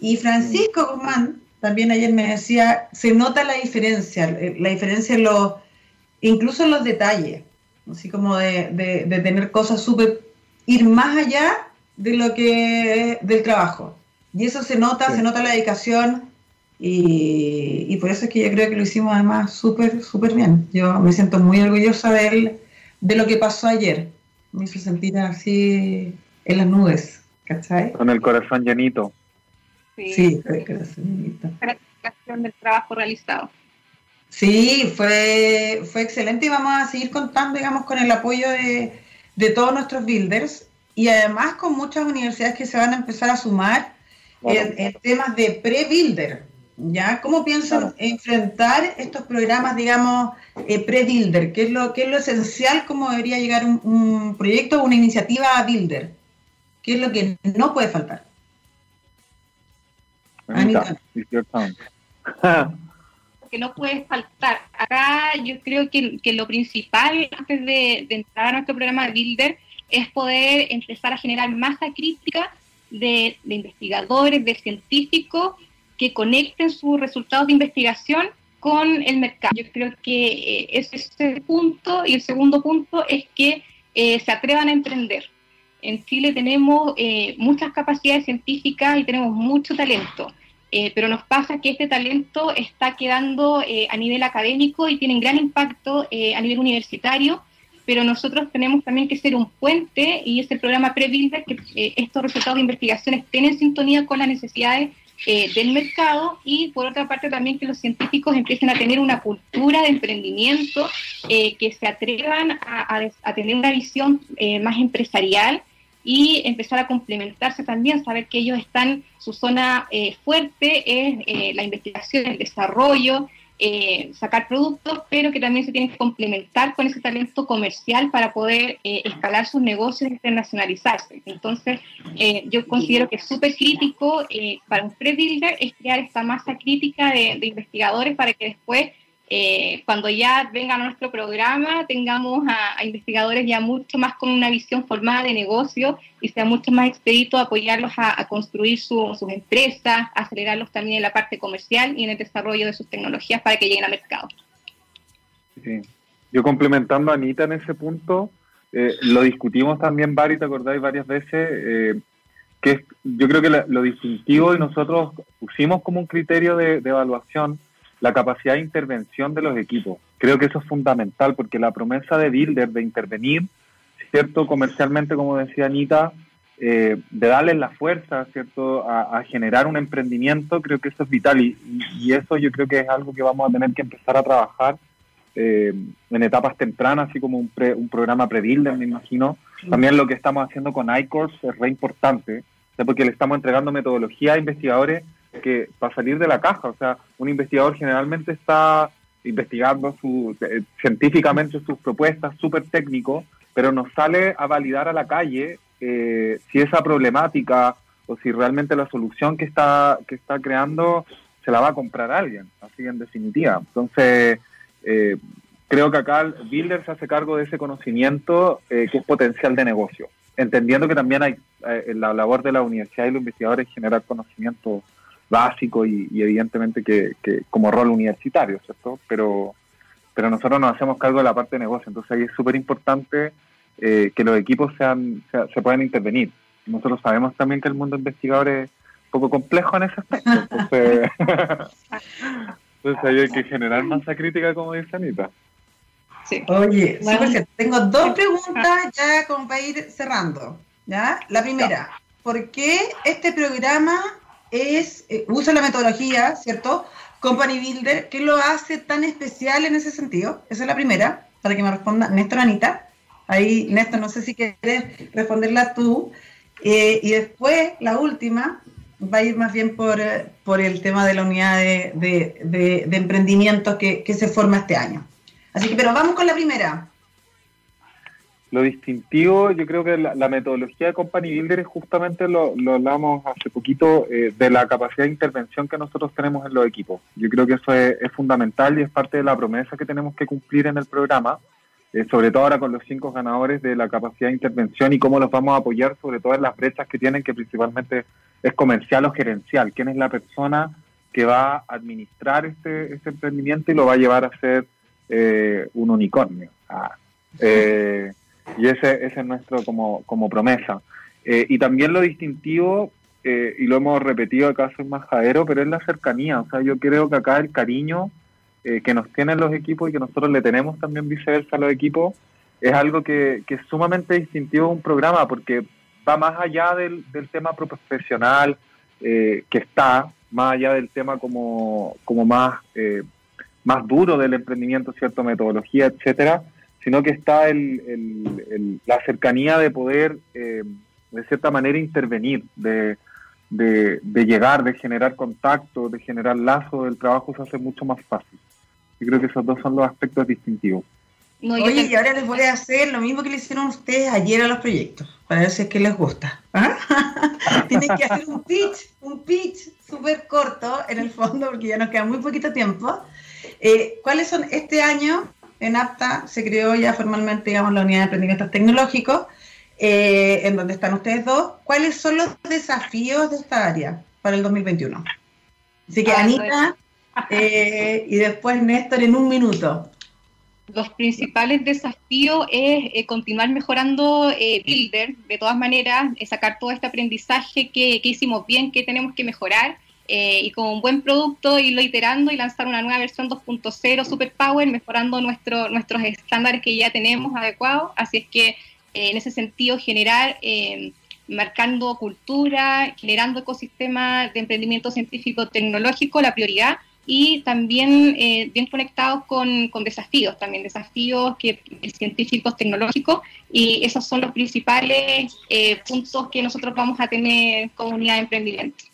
Y 0.00 0.16
Francisco 0.16 0.94
Guzmán 0.94 1.40
también 1.60 1.90
ayer 1.90 2.12
me 2.12 2.28
decía, 2.28 2.88
se 2.92 3.12
nota 3.12 3.44
la 3.44 3.54
diferencia, 3.54 4.28
eh, 4.28 4.56
la 4.58 4.70
diferencia 4.70 5.14
en 5.14 5.24
los, 5.24 5.54
incluso 6.20 6.64
en 6.64 6.70
los 6.70 6.84
detalles, 6.84 7.42
así 7.90 8.08
como 8.08 8.36
de, 8.36 8.70
de, 9.06 9.18
tener 9.20 9.50
cosas 9.50 9.80
súper, 9.80 10.20
ir 10.66 10.84
más 10.84 11.16
allá 11.16 11.68
de 11.96 12.16
lo 12.16 12.34
que 12.34 13.18
del 13.22 13.42
trabajo. 13.42 13.96
Y 14.32 14.46
eso 14.46 14.62
se 14.62 14.78
nota, 14.78 15.14
se 15.14 15.22
nota 15.22 15.42
la 15.42 15.50
dedicación 15.50 16.24
y, 16.78 17.86
y, 17.88 17.96
por 17.96 18.10
eso 18.10 18.26
es 18.26 18.30
que 18.30 18.44
yo 18.44 18.50
creo 18.52 18.70
que 18.70 18.76
lo 18.76 18.82
hicimos 18.82 19.12
además 19.12 19.52
súper, 19.52 20.02
súper 20.02 20.34
bien. 20.34 20.68
Yo 20.72 21.00
me 21.00 21.12
siento 21.12 21.40
muy 21.40 21.60
orgullosa 21.60 22.12
de 22.12 22.28
él, 22.28 22.58
de 23.00 23.16
lo 23.16 23.26
que 23.26 23.36
pasó 23.36 23.66
ayer. 23.66 24.08
Me 24.52 24.64
hizo 24.64 24.78
sentir 24.78 25.18
así 25.18 26.14
en 26.44 26.56
las 26.56 26.66
nubes, 26.66 27.22
¿cachai? 27.44 27.92
Con 27.92 28.10
el 28.10 28.20
corazón 28.20 28.64
llenito. 28.64 29.12
Sí, 30.06 30.42
llenito. 30.96 31.50
Gratificación 31.60 32.42
del 32.42 32.54
trabajo 32.54 32.94
realizado. 32.94 33.50
Sí, 34.28 34.92
fue, 34.96 35.82
fue 35.90 36.02
excelente 36.02 36.46
y 36.46 36.48
vamos 36.48 36.72
a 36.72 36.86
seguir 36.86 37.10
contando, 37.10 37.58
digamos, 37.58 37.84
con 37.84 37.98
el 37.98 38.10
apoyo 38.10 38.48
de, 38.50 38.92
de 39.36 39.50
todos 39.50 39.72
nuestros 39.72 40.04
builders 40.04 40.66
y 40.94 41.08
además 41.08 41.54
con 41.54 41.74
muchas 41.74 42.04
universidades 42.04 42.56
que 42.56 42.66
se 42.66 42.76
van 42.76 42.92
a 42.92 42.96
empezar 42.96 43.30
a 43.30 43.36
sumar 43.36 43.94
en, 44.42 44.94
temas 45.02 45.34
de 45.34 45.60
pre-builder. 45.62 46.46
¿Ya? 46.80 47.20
¿Cómo 47.20 47.44
piensan 47.44 47.92
enfrentar 47.98 48.94
estos 48.98 49.22
programas, 49.22 49.74
digamos, 49.74 50.36
eh, 50.68 50.78
pre-builder? 50.78 51.52
¿Qué 51.52 51.64
es, 51.64 51.70
lo, 51.70 51.92
¿Qué 51.92 52.04
es 52.04 52.08
lo 52.08 52.18
esencial? 52.18 52.84
¿Cómo 52.86 53.10
debería 53.10 53.40
llegar 53.40 53.64
un, 53.64 53.80
un 53.82 54.36
proyecto 54.36 54.80
o 54.80 54.84
una 54.84 54.94
iniciativa 54.94 55.58
a 55.58 55.64
builder? 55.64 56.12
¿Qué 56.82 56.94
es 56.94 57.00
lo 57.00 57.10
que 57.10 57.36
no 57.42 57.74
puede 57.74 57.88
faltar? 57.88 58.27
que 63.50 63.58
no 63.58 63.74
puede 63.74 64.04
faltar. 64.04 64.60
Acá 64.72 65.32
yo 65.42 65.58
creo 65.60 65.88
que, 65.90 66.32
lo 66.32 66.46
principal 66.46 67.28
antes 67.36 67.64
de, 67.64 68.06
entrar 68.10 68.48
a 68.48 68.52
nuestro 68.52 68.74
programa 68.74 69.06
de 69.06 69.12
Builder 69.12 69.58
es 69.88 70.08
poder 70.10 70.66
empezar 70.70 71.12
a 71.14 71.18
generar 71.18 71.50
masa 71.50 71.86
crítica 71.94 72.52
de, 72.90 73.38
investigadores, 73.44 74.44
de 74.44 74.54
científicos 74.54 75.54
que 75.96 76.12
conecten 76.12 76.70
sus 76.70 77.00
resultados 77.00 77.46
de 77.46 77.54
investigación 77.54 78.28
con 78.60 79.02
el 79.02 79.16
mercado. 79.18 79.52
Yo 79.54 79.64
creo 79.72 79.94
que 80.02 80.26
eh, 80.26 80.68
ese 80.72 80.96
es 80.96 81.10
el 81.18 81.40
punto. 81.42 82.04
Y 82.04 82.14
el 82.14 82.22
segundo 82.22 82.62
punto 82.62 83.06
es 83.08 83.24
que 83.34 83.62
eh, 83.94 84.20
se 84.20 84.30
atrevan 84.30 84.68
a 84.68 84.72
emprender 84.72 85.24
en 85.82 86.04
Chile 86.04 86.32
tenemos 86.32 86.94
eh, 86.96 87.34
muchas 87.38 87.72
capacidades 87.72 88.24
científicas 88.24 88.98
y 88.98 89.04
tenemos 89.04 89.32
mucho 89.32 89.76
talento, 89.76 90.32
eh, 90.70 90.92
pero 90.94 91.08
nos 91.08 91.22
pasa 91.24 91.60
que 91.60 91.70
este 91.70 91.86
talento 91.86 92.54
está 92.54 92.96
quedando 92.96 93.62
eh, 93.66 93.86
a 93.90 93.96
nivel 93.96 94.22
académico 94.22 94.88
y 94.88 94.98
tiene 94.98 95.20
gran 95.20 95.38
impacto 95.38 96.02
a 96.02 96.40
nivel 96.40 96.58
universitario, 96.58 97.42
pero 97.86 98.04
nosotros 98.04 98.52
tenemos 98.52 98.84
también 98.84 99.08
que 99.08 99.16
ser 99.16 99.34
un 99.34 99.50
puente 99.50 100.22
y 100.24 100.40
es 100.40 100.50
el 100.50 100.60
programa 100.60 100.94
Prebuilder 100.94 101.44
que 101.44 101.94
estos 101.96 102.22
resultados 102.22 102.56
de 102.56 102.60
investigación 102.60 103.14
estén 103.14 103.46
en 103.46 103.58
sintonía 103.58 104.04
con 104.06 104.18
las 104.18 104.28
necesidades 104.28 104.90
del 105.26 105.72
mercado 105.72 106.38
y 106.44 106.68
por 106.68 106.86
otra 106.86 107.08
parte 107.08 107.28
también 107.28 107.58
que 107.58 107.66
los 107.66 107.78
científicos 107.78 108.36
empiecen 108.36 108.70
a 108.70 108.74
tener 108.74 109.00
una 109.00 109.20
cultura 109.20 109.82
de 109.82 109.88
emprendimiento, 109.88 110.88
que 111.28 111.76
se 111.78 111.86
atrevan 111.86 112.52
a, 112.52 113.10
a, 113.22 113.34
tener 113.34 113.56
una 113.56 113.72
visión 113.72 114.20
más 114.62 114.76
empresarial 114.76 115.62
y 116.10 116.40
empezar 116.46 116.78
a 116.78 116.86
complementarse 116.86 117.62
también, 117.64 118.02
saber 118.02 118.28
que 118.28 118.38
ellos 118.38 118.58
están, 118.58 119.04
su 119.18 119.34
zona 119.34 119.86
eh, 119.90 120.16
fuerte 120.24 120.82
es 120.86 121.18
eh, 121.26 121.52
la 121.52 121.64
investigación, 121.64 122.24
el 122.24 122.38
desarrollo, 122.38 123.28
eh, 123.58 124.10
sacar 124.14 124.48
productos, 124.48 125.02
pero 125.10 125.30
que 125.30 125.38
también 125.38 125.66
se 125.66 125.72
tienen 125.72 125.90
que 125.90 125.98
complementar 125.98 126.74
con 126.74 126.86
ese 126.86 127.02
talento 127.02 127.46
comercial 127.46 128.10
para 128.10 128.32
poder 128.32 128.78
escalar 128.82 129.44
sus 129.44 129.60
negocios 129.60 130.10
e 130.10 130.14
internacionalizarse. 130.14 131.20
Entonces, 131.26 131.78
yo 132.46 132.66
considero 132.66 133.06
que 133.10 133.16
es 133.16 133.24
súper 133.24 133.54
crítico 133.54 134.22
para 134.66 134.84
un 134.84 134.92
pre-builder 134.92 135.58
es 135.60 135.74
crear 135.74 135.98
esta 135.98 136.22
masa 136.22 136.56
crítica 136.56 137.12
de, 137.12 137.36
de 137.38 137.46
investigadores 137.48 138.16
para 138.16 138.32
que 138.32 138.46
después 138.46 138.92
eh, 139.30 139.82
cuando 139.84 140.08
ya 140.08 140.48
venga 140.52 140.78
nuestro 140.78 141.10
programa, 141.10 141.86
tengamos 141.86 142.46
a, 142.48 142.82
investigadores 142.82 143.46
ya 143.46 143.60
mucho 143.60 143.98
más 143.98 144.14
con 144.14 144.30
una 144.30 144.48
visión 144.48 144.86
formada 144.86 145.24
de 145.24 145.34
negocio 145.34 145.98
y 146.22 146.30
sea 146.30 146.46
mucho 146.46 146.70
más 146.70 146.88
expedito 146.88 147.36
apoyarlos 147.36 147.92
a, 147.98 148.26
construir 148.26 148.78
sus 148.78 149.20
empresas, 149.28 150.08
acelerarlos 150.14 150.72
también 150.72 150.96
en 150.96 151.02
la 151.02 151.12
parte 151.12 151.38
comercial 151.38 151.98
y 151.98 152.04
en 152.04 152.10
el 152.10 152.18
desarrollo 152.18 152.64
de 152.64 152.72
sus 152.72 152.88
tecnologías 152.88 153.42
para 153.42 153.56
que 153.58 153.68
lleguen 153.68 153.84
al 153.84 153.90
mercado. 153.90 154.28
Sí. 155.62 155.82
Yo 156.32 156.42
complementando 156.42 157.10
a 157.10 157.14
Anita 157.14 157.44
en 157.44 157.52
ese 157.52 157.74
punto, 157.74 158.30
eh, 158.72 158.94
lo 159.02 159.22
discutimos 159.22 159.78
también, 159.78 160.14
Bari, 160.14 160.38
te 160.38 160.46
acordáis 160.46 160.80
varias 160.80 161.06
veces, 161.06 161.30
eh, 161.32 162.00
que 162.62 162.84
yo 163.04 163.28
creo 163.28 163.42
que 163.42 163.64
lo 163.68 163.82
distintivo 163.82 164.54
y 164.54 164.58
nosotros 164.58 165.12
pusimos 165.38 165.82
como 165.82 166.00
un 166.00 166.06
criterio 166.06 166.56
de 166.56 166.76
evaluación 166.76 167.58
la 168.00 168.12
capacidad 168.12 168.54
de 168.54 168.60
intervención 168.60 169.34
de 169.34 169.42
los 169.42 169.56
equipos. 169.56 169.98
creo 170.18 170.38
que 170.38 170.46
eso 170.46 170.58
es 170.58 170.64
fundamental 170.66 171.34
porque 171.34 171.58
la 171.58 171.72
promesa 171.72 172.16
de 172.18 172.30
Builder 172.30 172.68
de 172.68 172.82
intervenir, 172.82 173.42
¿cierto? 174.10 174.46
Comercialmente, 174.46 175.14
como 175.14 175.36
decía 175.36 175.66
Anita, 175.66 176.12
eh, 176.60 176.96
de 177.10 177.26
darles 177.28 177.56
la 177.56 177.70
fuerza, 177.70 178.24
¿cierto? 178.32 178.88
A, 178.88 179.22
generar 179.24 179.66
un 179.66 179.76
emprendimiento, 179.76 180.60
creo 180.60 180.78
que 180.78 180.88
eso 180.88 181.04
es 181.04 181.10
vital 181.10 181.40
y, 181.40 181.56
eso 182.12 182.36
yo 182.36 182.50
creo 182.50 182.66
que 182.66 182.80
es 182.80 182.88
algo 182.88 183.12
que 183.12 183.22
vamos 183.22 183.48
a 183.48 183.52
tener 183.52 183.72
que 183.72 183.82
empezar 183.82 184.16
a 184.16 184.22
trabajar 184.22 184.76
eh, 185.34 185.72
en 186.10 186.22
etapas 186.22 186.56
tempranas, 186.56 187.10
así 187.10 187.20
como 187.20 187.38
un, 187.38 187.50
un 187.76 187.88
programa 187.88 188.28
pre-builder, 188.28 188.76
me 188.76 188.86
imagino. 188.86 189.36
También 189.68 189.96
lo 189.96 190.06
que 190.06 190.14
estamos 190.14 190.48
haciendo 190.48 190.72
con 190.72 190.88
iCourse 190.96 191.46
es 191.46 191.58
re 191.58 191.68
importante, 191.68 192.42
porque 192.84 193.04
le 193.04 193.10
estamos 193.10 193.36
entregando 193.36 193.70
metodología 193.70 194.32
a 194.34 194.38
investigadores 194.38 195.04
que 195.42 195.68
para 195.78 195.94
salir 195.94 196.18
de 196.18 196.28
la 196.28 196.40
caja, 196.40 196.68
o 196.68 196.76
sea, 196.76 196.98
un 197.18 197.28
investigador 197.28 197.76
generalmente 197.76 198.32
está 198.32 198.90
investigando 199.24 199.96
su, 200.00 200.36
eh, 200.40 200.62
científicamente 200.80 201.60
sus 201.60 201.78
propuestas, 201.78 202.36
súper 202.38 202.64
técnico, 202.64 203.24
pero 203.54 203.72
nos 203.72 203.92
sale 203.92 204.34
a 204.38 204.46
validar 204.46 204.88
a 204.88 204.92
la 204.92 205.06
calle 205.06 205.58
eh, 205.80 206.38
si 206.50 206.58
esa 206.60 206.82
problemática 206.82 207.76
o 208.06 208.16
si 208.16 208.32
realmente 208.32 208.76
la 208.76 208.88
solución 208.88 209.36
que 209.36 209.44
está, 209.44 209.98
que 210.06 210.14
está 210.14 210.38
creando 210.38 211.04
se 211.44 211.50
la 211.50 211.60
va 211.60 211.68
a 211.68 211.74
comprar 211.74 212.10
alguien, 212.10 212.46
así 212.60 212.86
en 212.86 212.98
definitiva. 212.98 213.58
Entonces, 213.58 214.38
eh, 214.82 215.16
creo 215.66 215.90
que 215.90 215.98
acá 215.98 216.24
Builder 216.50 216.84
se 216.84 216.92
hace 216.92 217.08
cargo 217.08 217.36
de 217.36 217.44
ese 217.44 217.58
conocimiento 217.58 218.60
que 218.68 218.90
es 218.92 219.04
potencial 219.04 219.56
de 219.56 219.64
negocio, 219.64 220.08
entendiendo 220.36 220.88
que 220.88 220.94
también 220.94 221.22
hay 221.22 221.36
la 221.94 222.14
labor 222.14 222.42
de 222.42 222.52
la 222.52 222.62
universidad 222.62 223.06
y 223.06 223.10
los 223.10 223.20
investigadores 223.20 223.68
generar 223.74 224.02
conocimiento 224.02 224.82
básico 225.30 225.84
y, 225.84 226.08
evidentemente 226.14 226.82
que, 226.82 227.14
como 227.50 227.70
rol 227.70 227.88
universitario, 227.88 228.60
¿cierto? 228.64 228.98
Pero, 229.08 229.54
pero 230.14 230.30
nosotros 230.30 230.60
nos 230.60 230.74
hacemos 230.74 230.98
cargo 230.98 231.18
de 231.18 231.24
la 231.24 231.34
parte 231.34 231.56
de 231.56 231.60
negocio, 231.60 231.88
entonces 231.88 232.10
ahí 232.10 232.22
es 232.22 232.32
súper 232.32 232.56
importante 232.56 233.32
eh, 233.78 234.12
que 234.14 234.24
los 234.24 234.38
equipos 234.38 234.72
sean, 234.76 235.22
se, 235.30 235.62
puedan 235.62 235.82
intervenir. 235.82 236.30
Nosotros 236.66 237.00
sabemos 237.02 237.34
también 237.36 237.60
que 237.60 237.68
el 237.68 237.74
mundo 237.74 237.96
investigador 237.96 238.48
es 238.48 238.70
un 238.70 239.10
poco 239.20 239.30
complejo 239.30 239.76
en 239.76 239.82
ese 239.84 239.94
aspecto, 240.00 240.30
entonces, 240.32 241.10
entonces 242.82 243.04
ahí 243.04 243.18
hay 243.20 243.28
que 243.28 243.44
generar 243.44 243.82
masa 243.84 244.14
crítica, 244.14 244.54
como 244.54 244.74
dice 244.74 244.96
Anita. 244.96 245.30
Sí. 246.24 246.44
Oye, 246.46 247.00
tengo 247.56 247.80
dos 247.80 248.10
preguntas 248.10 248.92
ya 248.92 249.26
como 249.26 249.48
para 249.48 249.60
ir 249.62 249.90
cerrando. 249.90 250.58
¿ya? 250.84 251.20
La 251.28 251.42
primera, 251.42 251.88
¿por 252.22 252.50
qué 252.50 252.78
este 253.04 253.32
programa 253.32 253.98
es, 254.50 255.04
eh, 255.08 255.24
usa 255.28 255.52
la 255.52 255.62
metodología, 255.62 256.36
¿cierto? 256.36 256.86
Company 257.20 257.58
Builder, 257.58 258.08
¿qué 258.08 258.20
lo 258.20 258.36
hace 258.36 258.78
tan 258.78 259.04
especial 259.04 259.64
en 259.64 259.74
ese 259.74 259.90
sentido? 259.90 260.42
Esa 260.50 260.62
es 260.62 260.66
la 260.66 260.74
primera, 260.74 261.28
para 261.42 261.56
que 261.56 261.62
me 261.62 261.70
responda 261.70 262.08
Néstor 262.08 262.38
Anita. 262.38 262.88
Ahí, 263.26 263.66
Néstor, 263.70 264.00
no 264.00 264.08
sé 264.08 264.22
si 264.22 264.34
quieres 264.34 265.12
responderla 265.12 265.74
tú. 265.74 266.12
Eh, 266.62 267.00
y 267.02 267.10
después, 267.10 267.72
la 267.80 267.98
última, 267.98 268.62
va 269.02 269.18
a 269.18 269.22
ir 269.22 269.36
más 269.36 269.52
bien 269.52 269.76
por, 269.76 270.00
eh, 270.00 270.26
por 270.44 270.60
el 270.60 270.80
tema 270.80 271.06
de 271.06 271.14
la 271.14 271.22
unidad 271.22 271.58
de, 271.58 271.92
de, 271.94 272.84
de, 272.86 272.96
emprendimiento 272.96 273.78
que, 273.78 274.02
que, 274.02 274.14
se 274.14 274.28
forma 274.28 274.58
este 274.58 274.76
año. 274.76 275.06
Así 275.52 275.68
que, 275.68 275.76
pero 275.76 275.92
vamos 275.92 276.14
con 276.14 276.26
la 276.26 276.34
primera. 276.34 276.88
Lo 278.50 278.62
distintivo, 278.62 279.50
yo 279.50 279.66
creo 279.66 279.84
que 279.84 279.98
la, 279.98 280.28
metodología 280.28 280.86
de 280.86 280.92
Company 280.94 281.34
Builder 281.34 281.60
es 281.60 281.66
justamente 281.66 282.28
lo, 282.28 282.54
lo 282.56 282.74
hablamos 282.74 283.22
hace 283.26 283.50
poquito 283.50 284.06
eh, 284.10 284.32
de 284.36 284.50
la 284.50 284.66
capacidad 284.66 285.04
de 285.04 285.10
intervención 285.10 285.68
que 285.68 285.76
nosotros 285.76 286.12
tenemos 286.14 286.46
en 286.46 286.54
los 286.54 286.66
equipos. 286.66 287.02
Yo 287.14 287.28
creo 287.28 287.46
que 287.46 287.54
eso 287.54 287.74
es, 287.74 287.98
fundamental 288.12 288.78
y 288.78 288.82
es 288.82 288.90
parte 288.90 289.18
de 289.18 289.22
la 289.22 289.36
promesa 289.36 289.76
que 289.76 289.84
tenemos 289.84 290.16
que 290.16 290.24
cumplir 290.24 290.66
en 290.66 290.78
el 290.78 290.86
programa, 290.86 291.38
eh, 291.92 292.06
sobre 292.10 292.30
todo 292.30 292.44
ahora 292.44 292.58
con 292.58 292.72
los 292.72 292.82
cinco 292.88 293.12
ganadores 293.12 293.60
de 293.60 293.76
la 293.76 293.88
capacidad 293.88 294.28
de 294.30 294.34
intervención 294.34 294.94
y 294.94 294.98
cómo 294.98 295.20
los 295.20 295.30
vamos 295.30 295.52
a 295.52 295.58
apoyar, 295.58 295.96
sobre 296.00 296.18
todo 296.18 296.34
en 296.34 296.42
las 296.42 296.56
brechas 296.56 296.88
que 296.88 296.98
tienen, 296.98 297.22
que 297.22 297.34
principalmente 297.34 298.06
es 298.42 298.54
comercial 298.54 299.04
o 299.04 299.12
gerencial. 299.12 299.74
¿Quién 299.74 299.88
es 299.88 299.96
la 299.96 300.08
persona 300.08 300.70
que 301.12 301.26
va 301.26 301.56
a 301.56 301.64
administrar 301.68 302.46
este, 302.46 302.94
este 302.94 303.10
emprendimiento 303.10 303.72
y 303.72 303.74
lo 303.74 303.84
va 303.84 303.92
a 303.92 303.98
llevar 303.98 304.24
a 304.24 304.38
ser 304.38 304.64
eh, 305.10 305.68
un 305.74 305.90
unicornio? 305.90 306.50
Ah, 306.66 306.96
y 308.56 308.66
ese, 308.66 309.06
ese 309.06 309.20
es 309.20 309.26
nuestro 309.26 309.62
como, 309.64 310.02
como 310.04 310.28
promesa. 310.28 310.80
Eh, 311.24 311.46
y 311.48 311.58
también 311.58 311.92
lo 311.92 312.00
distintivo, 312.00 312.90
eh, 313.22 313.54
y 313.58 313.66
lo 313.66 313.76
hemos 313.76 314.02
repetido 314.02 314.48
acá, 314.48 314.70
soy 314.76 314.86
majadero, 314.86 315.44
pero 315.44 315.62
es 315.62 315.68
la 315.68 315.84
cercanía. 315.84 316.40
O 316.40 316.48
sea, 316.48 316.62
yo 316.62 316.78
creo 316.78 317.10
que 317.10 317.16
acá 317.16 317.38
el 317.38 317.52
cariño 317.52 318.10
eh, 318.64 318.80
que 318.80 318.94
nos 318.94 319.12
tienen 319.12 319.38
los 319.38 319.52
equipos 319.52 319.88
y 319.88 319.92
que 319.92 319.98
nosotros 319.98 320.30
le 320.30 320.42
tenemos 320.42 320.78
también 320.78 321.08
viceversa 321.08 321.56
a 321.56 321.58
los 321.58 321.72
equipos, 321.72 322.14
es 322.60 322.72
algo 322.72 323.02
que, 323.02 323.42
que 323.46 323.54
es 323.54 323.60
sumamente 323.68 324.18
distintivo 324.18 324.66
de 324.66 324.72
un 324.72 324.82
programa, 324.82 325.28
porque 325.28 325.64
va 326.08 326.16
más 326.16 326.38
allá 326.40 326.74
del, 326.74 327.04
del 327.12 327.28
tema 327.28 327.52
profesional 327.52 328.56
que 329.00 329.44
está, 329.52 330.10
más 330.32 330.54
allá 330.54 330.74
del 330.74 330.88
tema 330.88 331.18
como, 331.18 331.94
como 332.04 332.24
más, 332.24 332.58
más 333.62 333.86
duro 333.86 334.18
del 334.18 334.34
emprendimiento, 334.34 334.92
cierto, 334.92 335.22
metodología, 335.22 335.86
etcétera 335.86 336.42
sino 336.82 337.02
que 337.02 337.10
está 337.10 337.48
el, 337.48 338.80
la 338.86 339.04
cercanía 339.04 339.58
de 339.58 339.70
poder, 339.70 340.18
eh, 340.34 340.62
de 341.10 341.24
cierta 341.24 341.50
manera, 341.50 341.78
intervenir, 341.78 342.44
de, 342.56 342.96
llegar, 344.24 344.62
de 344.62 344.74
generar 344.74 345.16
contacto, 345.16 345.88
de 345.88 345.98
generar 345.98 346.36
lazo, 346.36 346.86
el 346.86 346.96
trabajo 346.96 347.34
se 347.34 347.42
hace 347.42 347.58
mucho 347.58 347.84
más 347.84 347.98
fácil. 348.08 348.38
Yo 349.00 349.06
creo 349.06 349.20
que 349.20 349.26
esos 349.26 349.44
dos 349.44 349.58
son 349.60 349.76
los 349.76 349.86
aspectos 349.86 350.26
distintivos. 350.26 350.84
Oye, 351.40 351.86
y 351.86 351.94
ahora 351.94 352.14
les 352.14 352.26
voy 352.26 352.40
a 352.40 352.52
hacer 352.52 352.90
lo 352.92 353.00
mismo 353.00 353.22
que 353.22 353.30
le 353.30 353.36
hicieron 353.36 353.68
ustedes 353.68 354.12
ayer 354.12 354.42
a 354.42 354.48
los 354.48 354.58
proyectos, 354.58 355.08
para 355.28 355.42
ver 355.42 355.50
si 355.50 355.62
es 355.62 355.68
que 355.68 355.78
les 355.78 355.96
gusta. 355.96 356.40
¿Ah? 356.52 356.76
Tienen 357.68 357.96
que 357.96 358.04
hacer 358.04 358.26
un 358.26 358.42
pitch, 358.42 358.90
un 359.00 359.22
pitch 359.22 359.70
súper 359.88 360.26
corto 360.26 360.80
en 360.88 360.98
el 360.98 361.10
fondo, 361.10 361.50
porque 361.50 361.68
ya 361.68 361.78
nos 361.78 361.90
queda 361.90 362.04
muy 362.04 362.18
poquito 362.18 362.52
tiempo. 362.52 363.00
Eh, 363.60 364.00
¿Cuáles 364.02 364.28
son 364.28 364.44
este 364.50 364.82
año 364.82 365.28
en 365.60 365.76
APTA 365.76 366.26
se 366.26 366.44
creó 366.44 366.74
ya 366.74 366.94
formalmente, 366.94 367.50
digamos, 367.50 367.72
la 367.72 367.82
unidad 367.82 367.98
de 367.98 368.04
emprendimientos 368.04 368.50
tecnológicos, 368.50 369.26
eh, 369.78 370.42
en 370.44 370.56
donde 370.56 370.74
están 370.74 370.94
ustedes 370.94 371.24
dos. 371.24 371.52
¿Cuáles 371.64 371.96
son 371.96 372.16
los 372.16 372.36
desafíos 372.48 373.30
de 373.30 373.36
esta 373.36 373.66
área 373.66 374.02
para 374.22 374.36
el 374.36 374.42
2021? 374.42 375.04
Así 375.88 376.04
que 376.04 376.12
Anita 376.12 376.76
eh, 377.30 378.06
y 378.08 378.16
después 378.16 378.62
Néstor 378.62 379.02
en 379.02 379.14
un 379.14 379.28
minuto. 379.28 379.90
Los 380.72 380.90
principales 380.90 381.64
desafíos 381.64 382.46
es 382.52 382.90
eh, 382.92 383.06
continuar 383.06 383.48
mejorando 383.48 384.30
Builder, 384.66 385.16
de 385.16 385.38
todas 385.38 385.56
maneras, 385.56 386.12
sacar 386.28 386.58
todo 386.60 386.70
este 386.70 386.86
aprendizaje 386.86 387.70
que, 387.70 388.02
que 388.02 388.08
hicimos 388.10 388.46
bien, 388.46 388.70
que 388.70 388.82
tenemos 388.82 389.14
que 389.14 389.24
mejorar 389.24 389.78
eh, 390.10 390.40
y 390.42 390.52
como 390.52 390.72
un 390.72 390.80
buen 390.80 391.02
producto 391.02 391.58
irlo 391.58 391.82
iterando 391.82 392.32
y 392.32 392.36
lanzar 392.36 392.66
una 392.66 392.80
nueva 392.80 392.98
versión 392.98 393.28
2.0 393.28 394.04
Super 394.06 394.32
Power, 394.32 394.66
mejorando 394.66 395.20
nuestro, 395.20 395.68
nuestros 395.68 396.02
estándares 396.02 396.62
que 396.62 396.74
ya 396.74 396.90
tenemos 396.90 397.36
adecuados. 397.36 397.92
Así 397.94 398.16
es 398.16 398.26
que 398.28 398.48
eh, 398.48 399.10
en 399.10 399.18
ese 399.18 399.30
sentido 399.30 399.78
generar, 399.78 400.38
eh, 400.40 400.92
marcando 401.28 401.94
cultura, 401.96 402.94
generando 402.96 403.40
ecosistemas 403.40 404.32
de 404.32 404.40
emprendimiento 404.40 404.90
científico 404.90 405.46
tecnológico, 405.48 406.22
la 406.22 406.34
prioridad 406.34 406.78
y 407.04 407.40
también 407.40 408.14
bien 408.52 408.66
conectados 408.66 409.24
con, 409.24 409.68
con, 409.68 409.82
desafíos, 409.82 410.38
también 410.38 410.62
desafíos 410.62 411.36
que, 411.38 411.60
científicos 411.96 412.54
tecnológicos 412.56 413.20
y 413.50 413.82
esos 413.82 414.06
son 414.06 414.20
los 414.20 414.32
principales 414.32 415.34
puntos 415.86 416.28
que 416.30 416.42
nosotros 416.42 416.74
vamos 416.74 417.00
a 417.00 417.08
tener 417.08 417.70
como 417.70 417.94
unidad 417.94 418.14
de 418.14 418.20
emprendimiento. 418.20 418.84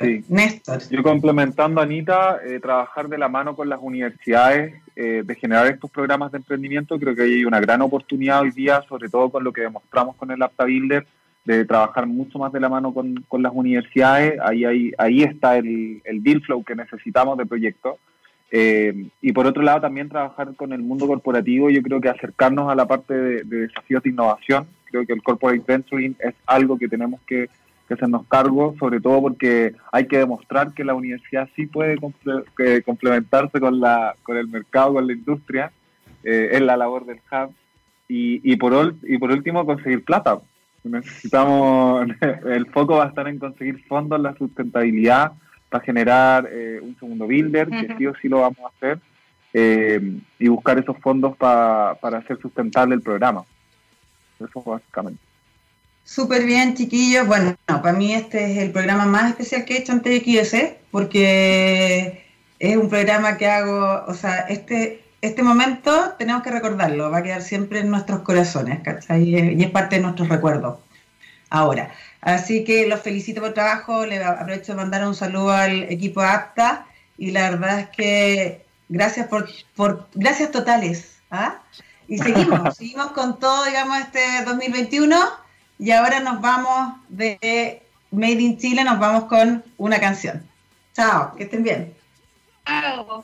Sí. 0.00 0.24
Néstor. 0.28 0.80
Yo 0.90 1.02
complementando 1.02 1.80
a 1.80 1.84
Anita, 1.84 2.38
eh, 2.44 2.60
trabajar 2.60 3.08
de 3.08 3.18
la 3.18 3.28
mano 3.28 3.56
con 3.56 3.68
las 3.68 3.78
universidades 3.80 4.74
eh, 4.96 5.22
de 5.24 5.34
generar 5.36 5.66
estos 5.66 5.90
programas 5.90 6.32
de 6.32 6.38
emprendimiento, 6.38 6.98
creo 6.98 7.14
que 7.14 7.22
hay 7.22 7.44
una 7.44 7.60
gran 7.60 7.80
oportunidad 7.80 8.42
hoy 8.42 8.50
día, 8.50 8.82
sobre 8.88 9.08
todo 9.08 9.30
con 9.30 9.42
lo 9.42 9.52
que 9.52 9.62
demostramos 9.62 10.16
con 10.16 10.30
el 10.30 10.42
Apta 10.42 10.64
Builder, 10.64 11.06
de 11.44 11.64
trabajar 11.64 12.06
mucho 12.06 12.38
más 12.38 12.52
de 12.52 12.60
la 12.60 12.68
mano 12.68 12.92
con, 12.92 13.24
con 13.28 13.42
las 13.42 13.52
universidades. 13.54 14.38
Ahí, 14.42 14.64
ahí, 14.64 14.92
ahí 14.98 15.22
está 15.22 15.56
el, 15.56 16.00
el 16.04 16.22
deal 16.22 16.40
flow 16.42 16.64
que 16.64 16.74
necesitamos 16.74 17.36
de 17.38 17.46
proyectos. 17.46 17.96
Eh, 18.50 19.08
y 19.20 19.32
por 19.32 19.46
otro 19.46 19.62
lado, 19.62 19.80
también 19.80 20.08
trabajar 20.08 20.54
con 20.54 20.72
el 20.72 20.82
mundo 20.82 21.06
corporativo, 21.06 21.70
yo 21.70 21.82
creo 21.82 22.00
que 22.00 22.08
acercarnos 22.08 22.70
a 22.70 22.74
la 22.74 22.86
parte 22.86 23.14
de, 23.14 23.44
de 23.44 23.56
desafíos 23.66 24.02
de 24.02 24.10
innovación. 24.10 24.66
Creo 24.84 25.04
que 25.04 25.12
el 25.12 25.22
corporate 25.22 25.62
venturing 25.66 26.16
es 26.18 26.34
algo 26.46 26.78
que 26.78 26.88
tenemos 26.88 27.20
que 27.26 27.48
que 27.86 27.94
hacernos 27.94 28.26
cargo, 28.26 28.74
sobre 28.78 29.00
todo 29.00 29.20
porque 29.20 29.74
hay 29.92 30.06
que 30.06 30.18
demostrar 30.18 30.72
que 30.72 30.84
la 30.84 30.94
universidad 30.94 31.48
sí 31.54 31.66
puede 31.66 31.98
complementarse 32.84 33.60
con, 33.60 33.80
la, 33.80 34.14
con 34.22 34.36
el 34.36 34.48
mercado, 34.48 34.94
con 34.94 35.06
la 35.06 35.12
industria, 35.12 35.70
eh, 36.22 36.50
es 36.52 36.60
la 36.62 36.76
labor 36.76 37.04
del 37.04 37.20
hub. 37.30 37.54
Y, 38.08 38.52
y, 38.52 38.56
por, 38.56 38.94
y 39.02 39.18
por 39.18 39.30
último, 39.30 39.64
conseguir 39.64 40.04
plata. 40.04 40.38
Necesitamos, 40.82 42.06
el 42.46 42.66
foco 42.66 42.96
va 42.96 43.04
a 43.04 43.08
estar 43.08 43.28
en 43.28 43.38
conseguir 43.38 43.82
fondos, 43.86 44.20
la 44.20 44.34
sustentabilidad, 44.36 45.32
para 45.68 45.84
generar 45.84 46.48
eh, 46.50 46.80
un 46.82 46.96
segundo 46.98 47.26
builder, 47.26 47.68
que 47.68 47.94
sí 47.96 48.06
o 48.06 48.14
sí 48.16 48.28
lo 48.28 48.40
vamos 48.40 48.58
a 48.60 48.68
hacer. 48.68 48.98
y 50.38 50.48
buscar 50.48 50.78
esos 50.78 50.98
fondos 50.98 51.36
para 51.36 52.18
hacer 52.18 52.38
sustentable 52.40 52.94
el 52.94 53.02
programa. 53.02 53.44
Eso 54.40 54.62
básicamente. 54.62 55.33
Súper 56.04 56.44
bien, 56.44 56.74
chiquillos. 56.74 57.26
Bueno, 57.26 57.56
para 57.66 57.94
mí 57.94 58.12
este 58.14 58.52
es 58.52 58.58
el 58.58 58.72
programa 58.72 59.06
más 59.06 59.30
especial 59.30 59.64
que 59.64 59.74
he 59.74 59.78
hecho 59.78 59.92
ante 59.92 60.20
XS, 60.20 60.76
porque 60.90 62.24
es 62.58 62.76
un 62.76 62.90
programa 62.90 63.38
que 63.38 63.48
hago, 63.48 64.04
o 64.06 64.14
sea, 64.14 64.40
este, 64.48 65.02
este 65.22 65.42
momento 65.42 66.14
tenemos 66.18 66.42
que 66.42 66.50
recordarlo, 66.50 67.10
va 67.10 67.18
a 67.18 67.22
quedar 67.22 67.42
siempre 67.42 67.80
en 67.80 67.90
nuestros 67.90 68.20
corazones, 68.20 68.80
¿cachai? 68.80 69.22
Y 69.22 69.62
es 69.62 69.70
parte 69.70 69.96
de 69.96 70.02
nuestros 70.02 70.28
recuerdos. 70.28 70.78
Ahora, 71.48 71.90
así 72.20 72.64
que 72.64 72.86
los 72.86 73.00
felicito 73.00 73.40
por 73.40 73.48
el 73.48 73.54
trabajo, 73.54 74.04
le 74.04 74.22
aprovecho 74.22 74.72
de 74.72 74.76
mandar 74.76 75.06
un 75.06 75.14
saludo 75.14 75.52
al 75.52 75.84
equipo 75.84 76.20
APTA 76.20 76.86
y 77.16 77.30
la 77.30 77.50
verdad 77.50 77.80
es 77.80 77.88
que 77.88 78.66
gracias 78.90 79.28
por, 79.28 79.48
por 79.74 80.08
gracias 80.14 80.50
totales. 80.50 81.16
¿ah? 81.30 81.62
Y 82.08 82.18
seguimos, 82.18 82.76
seguimos 82.76 83.12
con 83.12 83.38
todo, 83.38 83.64
digamos, 83.64 83.98
este 84.00 84.20
2021 84.44 85.43
y 85.84 85.90
ahora 85.90 86.18
nos 86.20 86.40
vamos 86.40 86.94
de 87.10 87.82
Made 88.10 88.40
in 88.40 88.56
Chile, 88.56 88.84
nos 88.84 88.98
vamos 88.98 89.24
con 89.24 89.62
una 89.76 90.00
canción. 90.00 90.42
Chao, 90.94 91.34
que 91.36 91.44
estén 91.44 91.62
bien. 91.62 91.94
Chao. 92.66 93.22